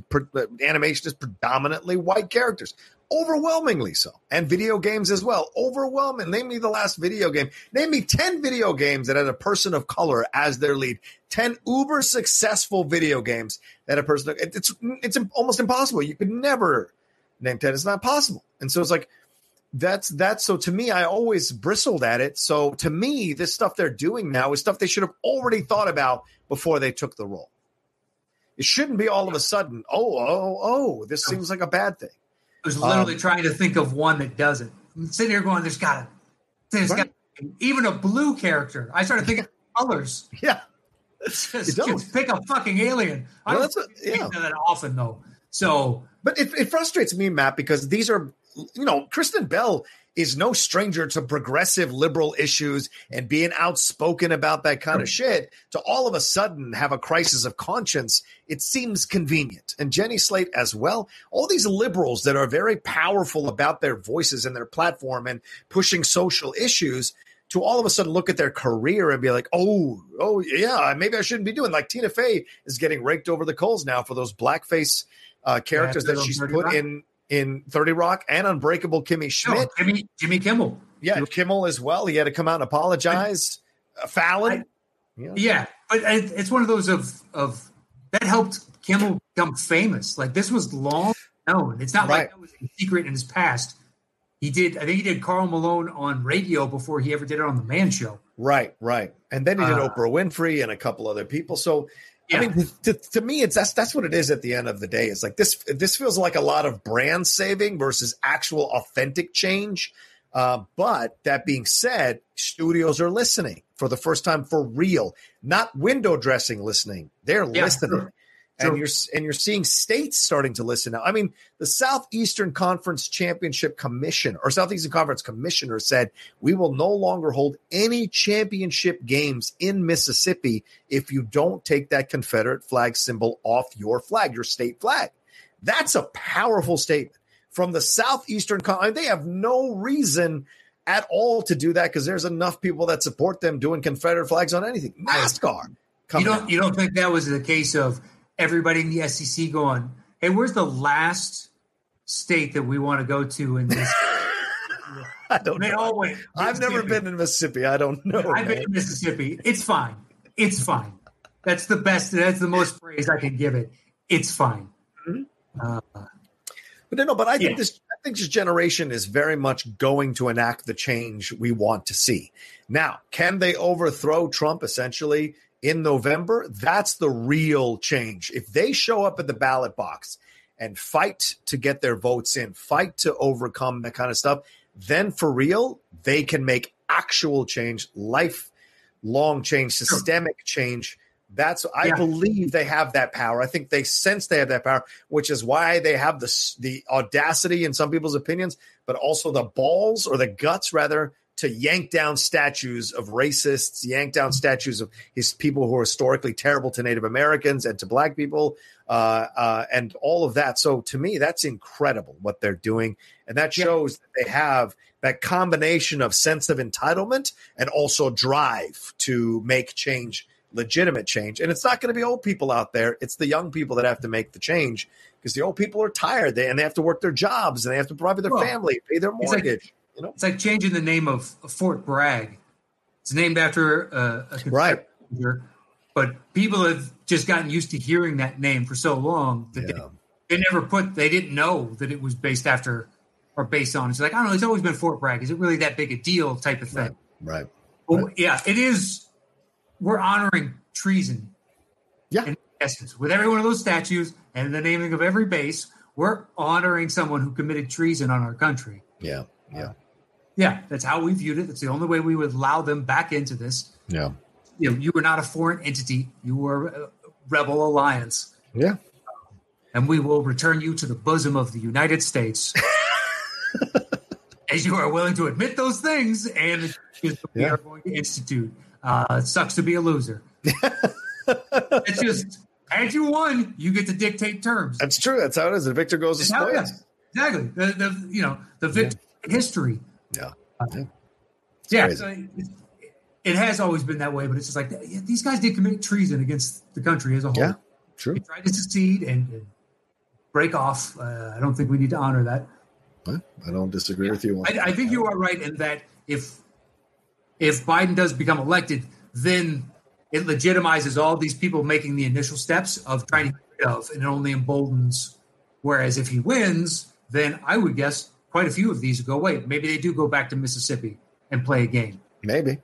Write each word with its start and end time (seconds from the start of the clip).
animation 0.62 1.06
is 1.06 1.14
predominantly 1.14 1.96
white 1.96 2.30
characters, 2.30 2.74
overwhelmingly 3.10 3.94
so, 3.94 4.10
and 4.30 4.48
video 4.48 4.78
games 4.78 5.10
as 5.10 5.24
well. 5.24 5.50
Overwhelming. 5.56 6.30
Name 6.30 6.48
me 6.48 6.58
the 6.58 6.68
last 6.68 6.96
video 6.96 7.30
game. 7.30 7.50
Name 7.72 7.90
me 7.90 8.02
10 8.02 8.42
video 8.42 8.72
games 8.72 9.06
that 9.06 9.16
had 9.16 9.26
a 9.26 9.34
person 9.34 9.74
of 9.74 9.86
color 9.86 10.26
as 10.34 10.58
their 10.58 10.76
lead. 10.76 10.98
10 11.30 11.56
uber 11.66 12.02
successful 12.02 12.84
video 12.84 13.20
games 13.22 13.58
that 13.86 13.98
a 13.98 14.02
person, 14.02 14.34
it's, 14.38 14.74
it's 14.80 15.18
almost 15.32 15.60
impossible. 15.60 16.02
You 16.02 16.14
could 16.14 16.30
never 16.30 16.92
name 17.40 17.58
10. 17.58 17.74
It's 17.74 17.84
not 17.84 18.02
possible. 18.02 18.44
And 18.60 18.70
so 18.70 18.80
it's 18.80 18.90
like, 18.90 19.08
that's 19.76 20.08
that's 20.10 20.44
so 20.44 20.56
to 20.56 20.70
me 20.70 20.92
i 20.92 21.02
always 21.02 21.50
bristled 21.50 22.04
at 22.04 22.20
it 22.20 22.38
so 22.38 22.74
to 22.74 22.88
me 22.88 23.32
this 23.32 23.52
stuff 23.52 23.74
they're 23.74 23.90
doing 23.90 24.30
now 24.30 24.52
is 24.52 24.60
stuff 24.60 24.78
they 24.78 24.86
should 24.86 25.02
have 25.02 25.14
already 25.24 25.62
thought 25.62 25.88
about 25.88 26.22
before 26.48 26.78
they 26.78 26.92
took 26.92 27.16
the 27.16 27.26
role 27.26 27.50
it 28.56 28.64
shouldn't 28.64 28.98
be 28.98 29.08
all 29.08 29.26
of 29.26 29.34
a 29.34 29.40
sudden 29.40 29.82
oh 29.90 30.16
oh 30.16 30.58
oh 30.62 31.04
this 31.06 31.24
seems 31.24 31.50
like 31.50 31.60
a 31.60 31.66
bad 31.66 31.98
thing 31.98 32.08
was 32.64 32.78
literally 32.78 33.14
Um, 33.14 33.18
trying 33.20 33.42
to 33.42 33.50
think 33.50 33.76
of 33.76 33.92
one 33.92 34.18
that 34.18 34.36
doesn't. 34.36 34.72
I'm 34.96 35.06
sitting 35.12 35.30
here 35.30 35.40
going, 35.40 35.62
there's 35.62 35.76
got 35.78 36.02
to, 36.02 36.08
there's 36.70 36.90
Right. 36.90 37.10
got 37.40 37.46
even 37.60 37.84
a 37.86 37.92
blue 37.92 38.36
character. 38.36 38.90
I 38.94 39.04
started 39.04 39.26
thinking 39.26 39.46
colors. 39.76 40.28
yeah 40.40 40.60
Just, 41.26 41.52
just 41.76 42.12
pick 42.12 42.28
a 42.28 42.40
fucking 42.42 42.78
alien. 42.80 43.26
I 43.46 43.52
don't 43.54 43.62
that's 43.62 43.74
think 44.00 44.18
yeah. 44.18 44.28
that 44.40 44.52
often 44.66 44.94
though. 44.96 45.22
So 45.50 46.04
But 46.22 46.38
it, 46.38 46.52
it 46.54 46.70
frustrates 46.70 47.14
me, 47.14 47.28
Matt, 47.28 47.56
because 47.56 47.88
these 47.88 48.08
are, 48.10 48.32
you 48.54 48.84
know, 48.84 49.06
Kristen 49.10 49.46
Bell 49.46 49.84
is 50.16 50.36
no 50.36 50.52
stranger 50.52 51.06
to 51.08 51.22
progressive 51.22 51.92
liberal 51.92 52.36
issues 52.38 52.88
and 53.10 53.28
being 53.28 53.50
outspoken 53.58 54.30
about 54.30 54.62
that 54.62 54.80
kind 54.80 55.02
of 55.02 55.08
shit. 55.08 55.52
To 55.72 55.80
all 55.80 56.06
of 56.06 56.14
a 56.14 56.20
sudden 56.20 56.72
have 56.72 56.92
a 56.92 56.98
crisis 56.98 57.44
of 57.44 57.56
conscience, 57.56 58.22
it 58.46 58.62
seems 58.62 59.06
convenient. 59.06 59.74
And 59.78 59.92
Jenny 59.92 60.18
Slate 60.18 60.50
as 60.54 60.74
well. 60.74 61.08
All 61.32 61.48
these 61.48 61.66
liberals 61.66 62.22
that 62.22 62.36
are 62.36 62.46
very 62.46 62.76
powerful 62.76 63.48
about 63.48 63.80
their 63.80 63.96
voices 63.96 64.46
and 64.46 64.54
their 64.54 64.66
platform 64.66 65.26
and 65.26 65.40
pushing 65.68 66.04
social 66.04 66.54
issues. 66.58 67.12
To 67.50 67.62
all 67.62 67.78
of 67.78 67.86
a 67.86 67.90
sudden 67.90 68.10
look 68.10 68.30
at 68.30 68.36
their 68.36 68.50
career 68.50 69.10
and 69.10 69.20
be 69.20 69.30
like, 69.30 69.48
oh, 69.52 70.02
oh 70.18 70.40
yeah, 70.40 70.92
maybe 70.96 71.16
I 71.16 71.20
shouldn't 71.20 71.44
be 71.44 71.52
doing. 71.52 71.70
Like 71.70 71.88
Tina 71.88 72.08
Fey 72.08 72.46
is 72.64 72.78
getting 72.78 73.04
raked 73.04 73.28
over 73.28 73.44
the 73.44 73.54
coals 73.54 73.84
now 73.84 74.02
for 74.02 74.14
those 74.14 74.32
blackface 74.32 75.04
uh, 75.44 75.60
characters 75.60 76.04
Yeah, 76.08 76.14
that 76.14 76.24
she's 76.24 76.40
put 76.40 76.74
in 76.74 77.04
in 77.38 77.62
Thirty 77.70 77.92
Rock 77.92 78.24
and 78.28 78.46
Unbreakable 78.46 79.02
Kimmy 79.04 79.22
no, 79.24 79.28
Schmidt. 79.28 79.68
Jimmy, 79.78 80.06
Jimmy 80.18 80.38
Kimmel. 80.38 80.78
Yeah, 81.00 81.20
Kimmel 81.30 81.66
as 81.66 81.80
well. 81.80 82.06
He 82.06 82.16
had 82.16 82.24
to 82.24 82.30
come 82.30 82.48
out 82.48 82.54
and 82.54 82.62
apologize. 82.62 83.58
Uh, 84.02 84.06
Fallon. 84.06 84.64
yeah. 85.16 85.32
Yeah, 85.36 85.66
but 85.90 85.98
it- 86.02 86.32
it's 86.36 86.50
one 86.50 86.62
of 86.62 86.68
those 86.68 86.88
of 86.88 87.20
of 87.32 87.70
that 88.12 88.22
helped 88.22 88.60
Kimmel 88.82 89.20
become 89.34 89.54
famous. 89.54 90.16
Like 90.18 90.34
this 90.34 90.50
was 90.50 90.72
long 90.72 91.14
known. 91.46 91.80
It's 91.80 91.92
not 91.94 92.08
Right. 92.08 92.18
like 92.20 92.30
that 92.30 92.40
was 92.40 92.52
a 92.62 92.68
secret 92.78 93.06
in 93.06 93.12
his 93.12 93.24
past. 93.24 93.76
He 94.40 94.50
did. 94.50 94.76
I 94.76 94.80
think 94.84 94.96
he 94.96 95.02
did 95.02 95.22
Karl 95.22 95.46
Malone 95.46 95.88
on 95.88 96.22
radio 96.24 96.66
before 96.66 97.00
he 97.00 97.12
ever 97.12 97.24
did 97.24 97.38
it 97.38 97.44
on 97.44 97.56
the 97.56 97.62
Man 97.62 97.90
Show. 97.90 98.18
Right, 98.36 98.74
right. 98.80 99.14
And 99.30 99.46
then 99.46 99.58
he 99.58 99.64
did 99.64 99.74
Uh, 99.78 99.88
Oprah 99.88 100.10
Winfrey 100.10 100.62
and 100.62 100.70
a 100.72 100.76
couple 100.76 101.08
other 101.08 101.24
people. 101.24 101.56
So 101.56 101.88
Yeah. 102.28 102.38
I 102.38 102.40
mean, 102.48 102.66
to, 102.84 102.94
to 102.94 103.20
me, 103.20 103.42
it's 103.42 103.54
that's 103.54 103.72
that's 103.74 103.94
what 103.94 104.04
it 104.04 104.14
is 104.14 104.30
at 104.30 104.42
the 104.42 104.54
end 104.54 104.68
of 104.68 104.80
the 104.80 104.88
day. 104.88 105.06
It's 105.06 105.22
like 105.22 105.36
this. 105.36 105.56
This 105.66 105.96
feels 105.96 106.16
like 106.18 106.36
a 106.36 106.40
lot 106.40 106.64
of 106.66 106.82
brand 106.82 107.26
saving 107.26 107.78
versus 107.78 108.16
actual 108.22 108.70
authentic 108.70 109.34
change. 109.34 109.92
Uh, 110.32 110.64
but 110.76 111.16
that 111.24 111.46
being 111.46 111.64
said, 111.64 112.20
studios 112.34 113.00
are 113.00 113.10
listening 113.10 113.62
for 113.76 113.88
the 113.88 113.96
first 113.96 114.24
time 114.24 114.42
for 114.44 114.64
real, 114.66 115.14
not 115.42 115.76
window 115.78 116.16
dressing 116.16 116.60
listening. 116.62 117.10
They're 117.22 117.44
Yeah, 117.44 117.64
listening. 117.64 118.08
Sure. 118.60 118.70
And 118.70 118.78
you're 118.78 118.88
and 119.14 119.24
you're 119.24 119.32
seeing 119.32 119.64
states 119.64 120.18
starting 120.18 120.54
to 120.54 120.64
listen 120.64 120.92
now. 120.92 121.02
I 121.02 121.12
mean, 121.12 121.32
the 121.58 121.66
Southeastern 121.66 122.52
Conference 122.52 123.08
Championship 123.08 123.76
Commission 123.76 124.36
or 124.42 124.50
Southeastern 124.50 124.92
Conference 124.92 125.22
Commissioner 125.22 125.78
said 125.78 126.10
we 126.40 126.54
will 126.54 126.74
no 126.74 126.90
longer 126.90 127.30
hold 127.30 127.56
any 127.72 128.06
championship 128.06 129.04
games 129.04 129.54
in 129.58 129.86
Mississippi 129.86 130.64
if 130.88 131.10
you 131.10 131.22
don't 131.22 131.64
take 131.64 131.90
that 131.90 132.08
Confederate 132.08 132.64
flag 132.64 132.96
symbol 132.96 133.40
off 133.42 133.66
your 133.76 134.00
flag, 134.00 134.34
your 134.34 134.44
state 134.44 134.80
flag. 134.80 135.10
That's 135.62 135.94
a 135.94 136.02
powerful 136.02 136.76
statement 136.76 137.16
from 137.50 137.72
the 137.72 137.80
Southeastern 137.80 138.60
Con. 138.60 138.94
They 138.94 139.06
have 139.06 139.26
no 139.26 139.74
reason 139.74 140.46
at 140.86 141.06
all 141.10 141.42
to 141.42 141.54
do 141.54 141.72
that 141.72 141.84
because 141.84 142.04
there's 142.04 142.24
enough 142.24 142.60
people 142.60 142.86
that 142.86 143.02
support 143.02 143.40
them 143.40 143.58
doing 143.58 143.80
Confederate 143.80 144.28
flags 144.28 144.52
on 144.52 144.64
anything. 144.64 144.92
NASCAR. 145.06 145.74
You 146.18 146.24
don't 146.24 146.42
out. 146.42 146.50
you 146.50 146.60
don't 146.60 146.76
think 146.76 146.94
that 146.94 147.10
was 147.10 147.26
the 147.26 147.40
case 147.40 147.74
of 147.74 148.00
everybody 148.38 148.80
in 148.80 148.90
the 148.90 149.08
SEC 149.08 149.50
going, 149.52 149.90
"Hey, 150.20 150.30
where's 150.30 150.52
the 150.52 150.64
last 150.66 151.50
state 152.06 152.54
that 152.54 152.62
we 152.62 152.78
want 152.78 153.00
to 153.00 153.04
go 153.06 153.24
to 153.24 153.56
in 153.58 153.68
this?" 153.68 153.92
I 155.30 155.38
don't 155.38 155.60
they 155.60 155.70
know. 155.70 155.78
all 155.78 155.96
went. 155.96 156.18
I've 156.36 156.60
never 156.60 156.82
been 156.82 157.06
in 157.06 157.16
Mississippi. 157.16 157.64
I 157.64 157.76
don't 157.76 158.04
know. 158.04 158.18
I've 158.34 158.46
been 158.46 158.58
man. 158.58 158.62
to 158.64 158.70
Mississippi. 158.70 159.40
It's 159.44 159.62
fine. 159.64 159.96
It's 160.36 160.62
fine. 160.62 160.92
That's 161.42 161.66
the 161.66 161.76
best. 161.76 162.12
That's 162.12 162.40
the 162.40 162.48
most 162.48 162.80
praise 162.80 163.08
I 163.08 163.18
can 163.18 163.36
give 163.36 163.54
it. 163.54 163.72
It's 164.08 164.34
fine. 164.34 164.68
Uh, 165.60 165.80
But 166.90 167.06
no, 167.06 167.14
but 167.14 167.26
I 167.28 167.38
think 167.38 167.50
Yeah. 167.50 167.56
this 167.56 167.80
I 167.90 167.96
think 168.04 168.18
this 168.18 168.28
generation 168.28 168.92
is 168.92 169.06
very 169.06 169.34
much 169.36 169.78
going 169.78 170.14
to 170.14 170.28
enact 170.28 170.66
the 170.66 170.74
change 170.74 171.32
we 171.32 171.50
want 171.52 171.86
to 171.86 171.94
see. 171.94 172.32
Now, 172.68 173.00
can 173.10 173.38
they 173.38 173.54
overthrow 173.56 174.28
Trump 174.28 174.62
essentially 174.62 175.34
in 175.64 175.82
November? 175.82 176.46
That's 176.48 176.96
the 176.96 177.10
real 177.10 177.78
change. 177.78 178.30
If 178.34 178.48
they 178.48 178.72
show 178.72 179.04
up 179.04 179.18
at 179.18 179.26
the 179.26 179.32
ballot 179.32 179.74
box 179.74 180.18
and 180.58 180.78
fight 180.78 181.36
to 181.46 181.56
get 181.56 181.80
their 181.80 181.96
votes 181.96 182.36
in, 182.36 182.52
fight 182.52 182.98
to 182.98 183.16
overcome 183.16 183.82
that 183.82 183.94
kind 183.94 184.10
of 184.10 184.18
stuff, 184.18 184.40
then 184.76 185.10
for 185.10 185.32
real, 185.32 185.80
they 186.02 186.22
can 186.22 186.44
make 186.44 186.74
actual 186.88 187.46
change, 187.46 187.88
lifelong 187.94 189.42
change, 189.42 189.72
systemic 189.74 190.44
change. 190.44 190.98
That's 191.32 191.64
I 191.74 191.86
Yeah. 191.88 191.96
believe 191.96 192.52
they 192.52 192.64
have 192.64 192.92
that 192.92 193.12
power. 193.12 193.42
I 193.42 193.46
think 193.46 193.70
they 193.70 193.82
sense 193.82 194.26
they 194.26 194.38
have 194.38 194.50
that 194.50 194.62
power, 194.62 194.84
which 195.08 195.30
is 195.30 195.42
why 195.42 195.78
they 195.80 195.96
have 195.96 196.20
the 196.20 196.30
the 196.60 196.84
audacity 196.90 197.64
in 197.64 197.72
some 197.72 197.90
people's 197.90 198.14
opinions, 198.14 198.56
but 198.86 198.96
also 198.96 199.32
the 199.32 199.42
balls 199.42 200.06
or 200.06 200.16
the 200.18 200.28
guts 200.28 200.72
rather 200.72 201.12
to 201.36 201.48
yank 201.48 201.90
down 201.90 202.16
statues 202.16 202.92
of 202.92 203.08
racists, 203.08 203.84
yank 203.84 204.12
down 204.12 204.32
statues 204.32 204.80
of 204.80 204.90
his 205.14 205.32
people 205.34 205.66
who 205.66 205.76
are 205.76 205.80
historically 205.82 206.32
terrible 206.34 206.70
to 206.70 206.82
Native 206.82 207.04
Americans 207.04 207.66
and 207.66 207.78
to 207.80 207.86
Black 207.86 208.16
people, 208.16 208.56
uh, 208.88 209.26
uh, 209.36 209.64
and 209.72 209.96
all 210.00 210.24
of 210.24 210.34
that. 210.34 210.58
So 210.58 210.80
to 210.82 210.98
me, 210.98 211.18
that's 211.18 211.44
incredible 211.44 212.16
what 212.22 212.40
they're 212.40 212.54
doing, 212.54 212.96
and 213.26 213.36
that 213.36 213.56
Yeah. 213.56 213.64
shows 213.64 213.98
that 213.98 214.24
they 214.24 214.30
have 214.30 214.76
that 215.00 215.20
combination 215.20 216.00
of 216.00 216.14
sense 216.14 216.48
of 216.48 216.58
entitlement 216.58 217.32
and 217.58 217.68
also 217.68 218.10
drive 218.10 218.94
to 218.98 219.42
make 219.44 219.74
change 219.74 220.26
legitimate 220.54 221.04
change. 221.06 221.40
And 221.40 221.50
it's 221.50 221.64
not 221.64 221.80
going 221.80 221.92
to 221.92 221.98
be 221.98 222.04
old 222.04 222.22
people 222.22 222.52
out 222.52 222.72
there. 222.72 222.96
It's 223.00 223.16
the 223.16 223.26
young 223.26 223.50
people 223.50 223.74
that 223.76 223.84
have 223.84 224.00
to 224.00 224.08
make 224.08 224.32
the 224.32 224.38
change 224.38 224.88
because 225.20 225.34
the 225.34 225.42
old 225.42 225.56
people 225.56 225.82
are 225.82 225.90
tired 225.90 226.36
they, 226.36 226.48
and 226.48 226.56
they 226.56 226.62
have 226.62 226.74
to 226.74 226.82
work 226.82 227.00
their 227.00 227.10
jobs 227.10 227.66
and 227.66 227.72
they 227.72 227.76
have 227.76 227.88
to 227.88 227.94
provide 227.94 228.16
for 228.16 228.22
their 228.22 228.30
Well, 228.30 228.44
family, 228.44 228.80
pay 228.88 228.98
their 228.98 229.10
mortgage. 229.10 229.74
You 229.96 230.02
know, 230.02 230.10
it's 230.10 230.22
like 230.22 230.38
changing 230.38 230.72
the 230.72 230.82
name 230.82 231.08
of 231.08 231.24
Fort 231.24 231.84
Bragg 231.84 232.38
It's 233.02 233.12
named 233.12 233.38
after 233.38 233.92
uh, 233.94 234.26
a 234.30 234.50
right. 234.50 234.86
But 235.94 236.32
people 236.34 236.64
have 236.64 236.92
just 237.06 237.28
gotten 237.28 237.50
used 237.50 237.70
to 237.70 237.78
hearing 237.78 238.16
that 238.16 238.40
name 238.40 238.64
for 238.64 238.74
so 238.74 238.94
long 238.94 239.50
that 239.54 239.68
yeah. 239.68 239.88
they, 240.28 240.36
they, 240.36 240.42
never 240.50 240.66
put. 240.66 240.96
They 240.96 241.08
didn't 241.08 241.32
know 241.32 241.74
that 241.78 241.92
it 241.92 242.02
was 242.02 242.16
based 242.16 242.48
after 242.48 242.88
or 243.36 243.44
based 243.44 243.76
on. 243.76 243.90
It's 243.90 244.00
like 244.00 244.12
I 244.12 244.16
don't 244.18 244.26
know. 244.26 244.32
It's 244.32 244.42
always 244.42 244.62
been 244.62 244.74
Fort 244.74 244.98
Bragg. 244.98 245.22
Is 245.22 245.30
it 245.30 245.38
really 245.38 245.58
that 245.58 245.76
big 245.76 245.92
a 245.92 245.96
deal? 245.96 246.34
Type 246.34 246.62
of 246.62 246.68
thing. 246.68 246.96
Right. 247.20 247.42
right. 247.42 247.46
Well, 247.86 248.06
right. 248.06 248.18
yeah, 248.18 248.40
it 248.44 248.58
is. 248.58 249.06
We're 249.80 250.00
honoring 250.00 250.54
treason. 250.74 251.34
Yeah. 252.10 252.24
In 252.24 252.36
essence, 252.60 252.98
with 252.98 253.12
every 253.12 253.28
one 253.28 253.38
of 253.38 253.44
those 253.44 253.60
statues 253.60 254.14
and 254.34 254.52
the 254.52 254.60
naming 254.60 254.92
of 254.94 255.02
every 255.02 255.26
base, 255.26 255.68
we're 255.94 256.24
honoring 256.36 256.88
someone 256.88 257.20
who 257.20 257.30
committed 257.32 257.70
treason 257.70 258.10
on 258.10 258.22
our 258.22 258.34
country. 258.34 258.82
Yeah. 259.00 259.24
Yeah. 259.52 259.72
Yeah, 260.36 260.60
that's 260.68 260.84
how 260.84 261.02
we 261.02 261.14
viewed 261.14 261.38
it. 261.38 261.46
That's 261.46 261.60
the 261.60 261.68
only 261.68 261.86
way 261.86 262.00
we 262.00 262.16
would 262.16 262.32
allow 262.32 262.62
them 262.62 262.82
back 262.82 263.12
into 263.12 263.34
this. 263.34 263.72
Yeah. 263.88 264.10
You 264.58 264.70
know, 264.70 264.78
you 264.78 264.92
were 264.94 265.02
not 265.02 265.18
a 265.18 265.22
foreign 265.22 265.64
entity. 265.64 266.08
You 266.22 266.36
were 266.36 266.66
a 266.68 266.90
rebel 267.28 267.66
alliance. 267.66 268.34
Yeah. 268.52 268.76
And 269.74 269.88
we 269.88 269.98
will 269.98 270.22
return 270.22 270.60
you 270.60 270.74
to 270.74 270.86
the 270.86 270.94
bosom 270.94 271.36
of 271.36 271.52
the 271.52 271.58
United 271.58 272.02
States. 272.02 272.54
as 274.54 274.64
you 274.64 274.76
are 274.76 274.88
willing 274.90 275.14
to 275.14 275.26
admit 275.26 275.56
those 275.56 275.80
things 275.80 276.26
and 276.26 276.76
we 277.02 277.16
yeah. 277.34 277.48
are 277.48 277.56
going 277.56 277.82
to 277.82 277.92
institute. 277.92 278.52
Uh, 278.82 279.06
it 279.18 279.26
sucks 279.26 279.54
to 279.54 279.62
be 279.62 279.74
a 279.74 279.80
loser. 279.80 280.22
it's 280.44 282.00
just 282.00 282.38
as 282.70 282.94
you 282.94 283.10
won, 283.10 283.54
you 283.56 283.72
get 283.72 283.86
to 283.86 283.92
dictate 283.92 284.42
terms. 284.42 284.78
That's 284.78 284.98
true. 284.98 285.18
That's 285.20 285.36
how 285.36 285.48
it 285.48 285.54
is. 285.54 285.64
The 285.64 285.72
victor 285.72 285.96
goes 285.96 286.18
to 286.18 286.24
spoils. 286.24 286.84
Exactly. 287.14 287.48
The, 287.54 287.66
the 287.72 288.08
you 288.10 288.22
know 288.22 288.38
the 288.60 288.68
victor 288.68 288.98
yeah. 289.26 289.34
history. 289.34 289.80
Yeah. 290.16 290.32
Uh, 290.60 290.66
yeah. 290.72 290.84
yeah 291.70 291.94
so 291.94 292.16
it, 293.24 293.36
has 293.36 293.60
always 293.60 293.82
been 293.82 293.98
that 293.98 294.12
way, 294.12 294.26
but 294.26 294.36
it's 294.36 294.46
just 294.46 294.56
like 294.56 294.70
these 295.04 295.22
guys 295.22 295.40
did 295.40 295.54
commit 295.54 295.82
treason 295.82 296.20
against 296.20 296.74
the 296.74 296.80
country 296.80 297.16
as 297.16 297.24
a 297.24 297.28
whole. 297.28 297.38
Yeah. 297.38 297.54
True. 297.96 298.14
They 298.14 298.20
tried 298.20 298.44
to 298.44 298.52
succeed 298.52 299.02
and, 299.02 299.28
and 299.30 299.46
break 300.32 300.54
off. 300.54 300.98
Uh, 300.98 301.32
I 301.36 301.40
don't 301.40 301.54
think 301.54 301.70
we 301.70 301.78
need 301.78 301.90
to 301.90 301.96
honor 301.96 302.24
that. 302.24 302.46
I 303.46 303.50
don't 303.50 303.70
disagree 303.70 304.10
with 304.10 304.24
you. 304.24 304.42
I, 304.46 304.58
I, 304.66 304.72
think 304.72 304.90
you 304.90 305.04
are 305.04 305.16
right 305.16 305.40
in 305.40 305.56
that 305.56 305.82
if 306.06 306.38
if 307.38 307.66
Biden 307.66 307.94
does 307.94 308.12
become 308.12 308.38
elected, 308.38 308.84
then 309.12 309.70
it 310.12 310.24
legitimizes 310.24 311.00
all 311.00 311.16
these 311.16 311.34
people 311.34 311.62
making 311.62 311.96
the 311.96 312.04
initial 312.04 312.36
steps 312.36 312.78
of 312.78 313.06
trying 313.06 313.26
to 313.26 313.32
get 313.32 313.40
rid 313.58 313.76
of, 313.76 313.90
and 313.90 314.02
it 314.02 314.06
only 314.06 314.32
emboldens. 314.32 315.18
Whereas 315.62 315.98
if 315.98 316.08
he 316.08 316.20
wins, 316.20 316.92
then 317.10 317.38
I 317.44 317.56
would 317.56 317.76
guess 317.76 318.10
quite 318.34 318.48
a 318.48 318.50
few 318.50 318.68
of 318.68 318.80
these 318.80 319.00
go 319.00 319.14
away. 319.14 319.40
Maybe 319.46 319.68
they 319.68 319.78
do 319.78 319.94
go 319.94 320.08
back 320.08 320.28
to 320.30 320.36
Mississippi 320.36 320.98
and 321.30 321.44
play 321.44 321.62
a 321.62 321.66
game. 321.68 322.00
Maybe, 322.24 322.58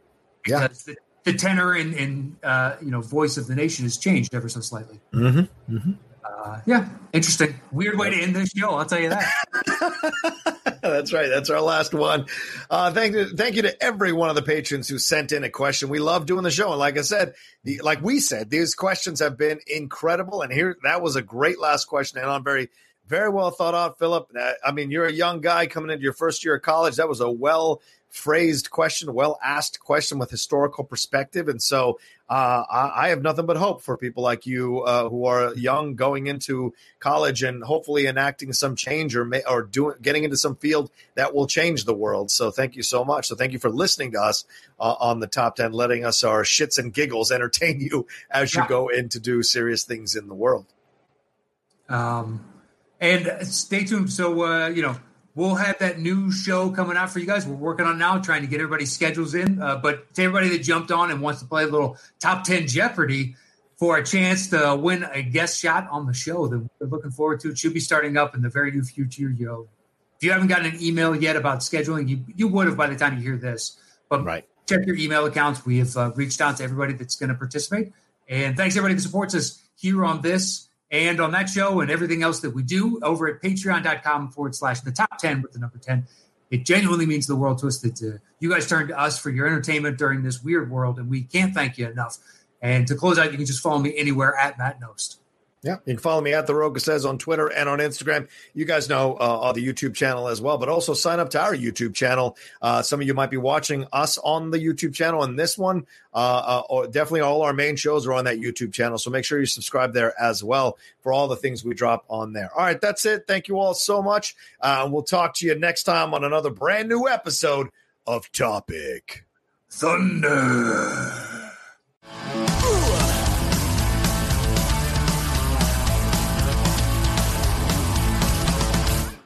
yeah. 0.45 0.67
The, 0.67 0.97
the, 1.23 1.35
tenor 1.35 1.75
and, 1.75 1.95
and 1.95 2.37
uh, 2.43 2.75
you 2.83 2.91
know 2.91 3.01
voice 3.01 3.37
of 3.37 3.47
the 3.47 3.55
nation 3.55 3.85
has 3.85 3.97
changed 3.97 4.35
ever 4.35 4.49
so 4.49 4.61
slightly. 4.61 5.01
Mm-hmm. 5.15 5.77
Mm-hmm. 5.77 5.93
Uh, 6.25 6.61
yeah, 6.67 6.89
interesting. 7.13 7.61
Weird 7.71 7.97
way 8.01 8.11
to 8.11 8.17
end 8.21 8.35
this 8.35 8.51
show. 8.51 8.71
I'll 8.71 8.85
tell 8.85 8.99
you 8.99 9.11
that. 9.11 10.81
That's 10.83 11.13
right. 11.13 11.29
That's 11.29 11.51
our 11.51 11.61
last 11.61 11.95
one. 11.95 12.27
Uh, 12.69 12.91
thank 12.93 13.15
you, 13.15 13.37
thank 13.37 13.55
you 13.55 13.63
to 13.63 13.81
every 13.81 14.13
one 14.13 14.29
of 14.29 14.35
the 14.35 14.43
patrons 14.43 14.89
who 14.89 14.99
sent 14.99 15.31
in 15.31 15.45
a 15.45 15.51
question. 15.51 15.89
We 15.89 16.01
love 16.01 16.27
doing 16.27 16.43
the 16.43 16.51
show, 16.51 16.71
and 16.71 16.81
like 16.81 16.99
I 16.99 17.03
said, 17.03 17.35
the, 17.63 17.81
like 17.85 18.03
we 18.03 18.19
said, 18.19 18.51
these 18.51 18.75
questions 18.75 19.21
have 19.21 19.39
been 19.39 19.61
incredible. 19.69 20.43
And 20.43 20.53
here, 20.53 20.77
that 20.83 21.01
was 21.01 21.15
a 21.15 21.23
great 21.23 21.61
last 21.61 21.85
question, 21.85 22.19
and 22.19 22.29
I'm 22.29 22.43
very, 22.43 22.71
very 23.11 23.29
well 23.29 23.51
thought 23.51 23.75
out, 23.75 23.99
Philip. 23.99 24.31
Uh, 24.39 24.53
I 24.65 24.71
mean, 24.71 24.93
you're 24.93 25.05
a 25.05 25.13
young 25.13 25.41
guy 25.41 25.67
coming 25.67 25.91
into 25.91 26.05
your 26.05 26.13
first 26.13 26.45
year 26.45 26.55
of 26.55 26.63
college. 26.63 26.97
That 26.97 27.09
was 27.09 27.21
a 27.21 27.29
well 27.29 27.83
phrased 28.09 28.71
question, 28.71 29.13
well 29.13 29.39
asked 29.43 29.81
question 29.81 30.19
with 30.19 30.31
historical 30.31 30.85
perspective. 30.85 31.49
And 31.49 31.61
so 31.61 31.99
uh, 32.29 32.65
I, 32.71 33.07
I, 33.07 33.09
have 33.09 33.23
nothing 33.23 33.47
but 33.47 33.57
hope 33.57 33.83
for 33.83 33.97
people 33.97 34.23
like 34.23 34.47
you 34.47 34.81
uh, 34.83 35.09
who 35.09 35.27
are 35.27 35.55
young 35.55 35.95
going 35.95 36.27
into 36.27 36.73
college 36.99 37.43
and 37.43 37.63
hopefully 37.63 38.07
enacting 38.07 38.53
some 38.53 38.75
change 38.75 39.15
or 39.15 39.25
may, 39.25 39.43
or 39.49 39.63
doing 39.63 39.97
getting 40.03 40.25
into 40.25 40.37
some 40.37 40.57
field 40.57 40.91
that 41.15 41.35
will 41.35 41.47
change 41.47 41.85
the 41.85 41.95
world. 41.95 42.31
So 42.31 42.51
thank 42.51 42.75
you 42.77 42.83
so 42.83 43.05
much. 43.05 43.27
So 43.27 43.35
thank 43.35 43.53
you 43.53 43.59
for 43.59 43.71
listening 43.71 44.13
to 44.13 44.21
us 44.21 44.45
uh, 44.79 44.95
on 45.01 45.21
the 45.21 45.29
top 45.29 45.57
10, 45.57 45.73
letting 45.73 46.05
us 46.05 46.23
our 46.23 46.43
shits 46.43 46.79
and 46.79 46.93
giggles 46.93 47.33
entertain 47.33 47.81
you 47.81 48.07
as 48.31 48.55
you 48.55 48.63
yeah. 48.63 48.69
go 48.69 48.89
in 48.89 49.09
to 49.11 49.21
do 49.21 49.43
serious 49.43 49.85
things 49.85 50.15
in 50.15 50.29
the 50.29 50.35
world. 50.35 50.67
Um, 51.89 52.45
and 53.01 53.47
stay 53.47 53.85
tuned. 53.85 54.13
So, 54.13 54.45
uh, 54.45 54.69
you 54.69 54.83
know, 54.83 54.97
we'll 55.35 55.55
have 55.55 55.79
that 55.79 55.99
new 55.99 56.31
show 56.31 56.71
coming 56.71 56.97
out 56.97 57.11
for 57.11 57.19
you 57.19 57.27
guys. 57.27 57.47
We're 57.47 57.55
working 57.55 57.87
on 57.87 57.99
now, 57.99 58.19
trying 58.19 58.43
to 58.43 58.47
get 58.47 58.61
everybody's 58.61 58.93
schedules 58.93 59.35
in. 59.35 59.61
Uh, 59.61 59.77
but 59.77 60.13
to 60.15 60.23
everybody 60.23 60.51
that 60.51 60.63
jumped 60.63 60.91
on 60.91 61.11
and 61.11 61.21
wants 61.21 61.41
to 61.41 61.47
play 61.47 61.65
a 61.65 61.67
little 61.67 61.97
top 62.19 62.45
10 62.45 62.67
Jeopardy 62.67 63.37
for 63.77 63.97
a 63.97 64.05
chance 64.05 64.49
to 64.49 64.77
win 64.79 65.05
a 65.05 65.23
guest 65.23 65.59
shot 65.59 65.89
on 65.91 66.07
the 66.07 66.13
show 66.13 66.47
that 66.47 66.59
we're 66.59 66.87
looking 66.87 67.11
forward 67.11 67.41
to, 67.41 67.51
it 67.51 67.59
should 67.59 67.75
be 67.75 67.81
starting 67.81 68.17
up 68.17 68.35
in 68.35 68.43
the 68.43 68.51
very 68.51 68.71
near 68.71 68.83
future. 68.83 69.31
You 69.31 69.47
know, 69.47 69.69
if 70.17 70.25
you 70.25 70.33
haven't 70.33 70.49
gotten 70.49 70.67
an 70.67 70.83
email 70.83 71.17
yet 71.17 71.37
about 71.37 71.61
scheduling, 71.61 72.09
you, 72.09 72.21
you 72.37 72.49
would 72.49 72.67
have 72.67 72.77
by 72.77 72.89
the 72.89 72.97
time 72.97 73.17
you 73.17 73.23
hear 73.23 73.39
this. 73.39 73.79
But 74.11 74.25
right. 74.25 74.45
check 74.69 74.85
your 74.85 74.97
email 74.97 75.25
accounts. 75.25 75.65
We 75.65 75.79
have 75.79 75.97
uh, 75.97 76.13
reached 76.15 76.41
out 76.41 76.59
to 76.59 76.65
everybody 76.65 76.93
that's 76.93 77.17
going 77.17 77.31
to 77.31 77.35
participate. 77.35 77.93
And 78.29 78.57
thanks 78.57 78.77
everybody 78.77 78.95
that 78.95 79.01
supports 79.01 79.35
us 79.35 79.63
here 79.77 80.05
on 80.05 80.21
this 80.21 80.69
and 80.91 81.21
on 81.21 81.31
that 81.33 81.49
show 81.49 81.81
and 81.81 81.91
everything 81.91 82.23
else 82.23 82.41
that 82.41 82.51
we 82.51 82.63
do 82.63 82.99
over 83.03 83.29
at 83.29 83.43
patreon.com 83.43 84.33
forward 84.33 84.55
slash 84.55 84.81
the 84.81 84.93
top 84.93 85.19
10 85.19 85.43
with 85.43 85.53
the 85.53 85.59
number 85.59 85.79
10. 85.79 86.07
It 86.51 86.65
genuinely 86.65 87.07
means 87.07 87.27
the 87.27 87.37
world 87.37 87.59
to 87.59 87.69
us 87.69 87.79
that 87.79 88.03
uh, 88.03 88.19
you 88.41 88.51
guys 88.51 88.67
turn 88.67 88.89
to 88.89 88.99
us 88.99 89.19
for 89.19 89.31
your 89.31 89.47
entertainment 89.47 89.99
during 89.99 90.23
this 90.23 90.43
weird 90.43 90.71
world, 90.71 90.99
and 90.99 91.09
we 91.09 91.23
can't 91.23 91.55
thank 91.55 91.79
you 91.79 91.89
enough. 91.89 92.19
And 92.61 92.87
to 92.89 92.97
close 92.97 93.19
out, 93.19 93.31
you 93.31 93.37
can 93.37 93.47
just 93.47 93.63
follow 93.63 93.79
me 93.79 93.97
anywhere 93.97 94.37
at 94.37 94.59
Matt 94.59 94.81
Knost. 94.81 95.19
Yeah, 95.63 95.77
you 95.85 95.95
can 95.95 95.99
follow 95.99 96.23
me 96.23 96.33
at 96.33 96.47
the 96.47 96.55
Rocha 96.55 96.81
Says 96.81 97.05
on 97.05 97.19
Twitter 97.19 97.49
and 97.49 97.69
on 97.69 97.81
Instagram. 97.81 98.29
You 98.55 98.65
guys 98.65 98.89
know 98.89 99.15
uh, 99.15 99.53
the 99.53 99.67
YouTube 99.67 99.95
channel 99.95 100.29
as 100.29 100.41
well, 100.41 100.57
but 100.57 100.71
also 100.71 100.95
sign 100.95 101.21
up 101.21 101.29
to 101.31 101.41
our 101.41 101.55
YouTube 101.55 101.95
channel. 101.95 102.39
Uh, 102.63 102.81
some 102.81 103.01
of 103.01 103.07
you 103.07 103.13
might 103.13 103.31
be 103.31 103.37
watching 103.37 103.85
us 103.93 104.17
on 104.17 104.51
the 104.51 104.59
YouTube 104.59 104.95
channel, 104.95 105.23
and 105.23 105.39
this 105.39 105.59
one, 105.59 105.87
uh, 106.15 106.63
uh 106.71 106.87
definitely 106.87 107.21
all 107.21 107.43
our 107.43 107.53
main 107.53 107.77
shows 107.77 108.07
are 108.07 108.15
on 108.15 108.25
that 108.25 108.39
YouTube 108.39 108.73
channel. 108.73 108.97
So 108.97 109.11
make 109.11 109.27
sure 109.27 109.39
you 109.39 109.45
subscribe 109.45 109.93
there 109.93 110.19
as 110.19 110.43
well 110.43 110.79
for 111.03 111.13
all 111.13 111.29
the 111.29 111.37
things 111.37 111.63
we 111.63 111.75
drop 111.75 112.07
on 112.09 112.33
there. 112.33 112.51
All 112.57 112.65
right, 112.65 112.81
that's 112.81 113.05
it. 113.05 113.27
Thank 113.27 113.49
you 113.49 113.59
all 113.59 113.75
so 113.75 114.01
much. 114.01 114.35
Uh, 114.63 114.89
we'll 114.91 115.03
talk 115.03 115.35
to 115.37 115.47
you 115.47 115.59
next 115.59 115.83
time 115.83 116.15
on 116.15 116.25
another 116.25 116.51
brand 116.51 116.89
new 116.89 117.07
episode 117.07 117.69
of 118.07 118.33
Topic 118.33 119.27
Thunder. 119.69 121.30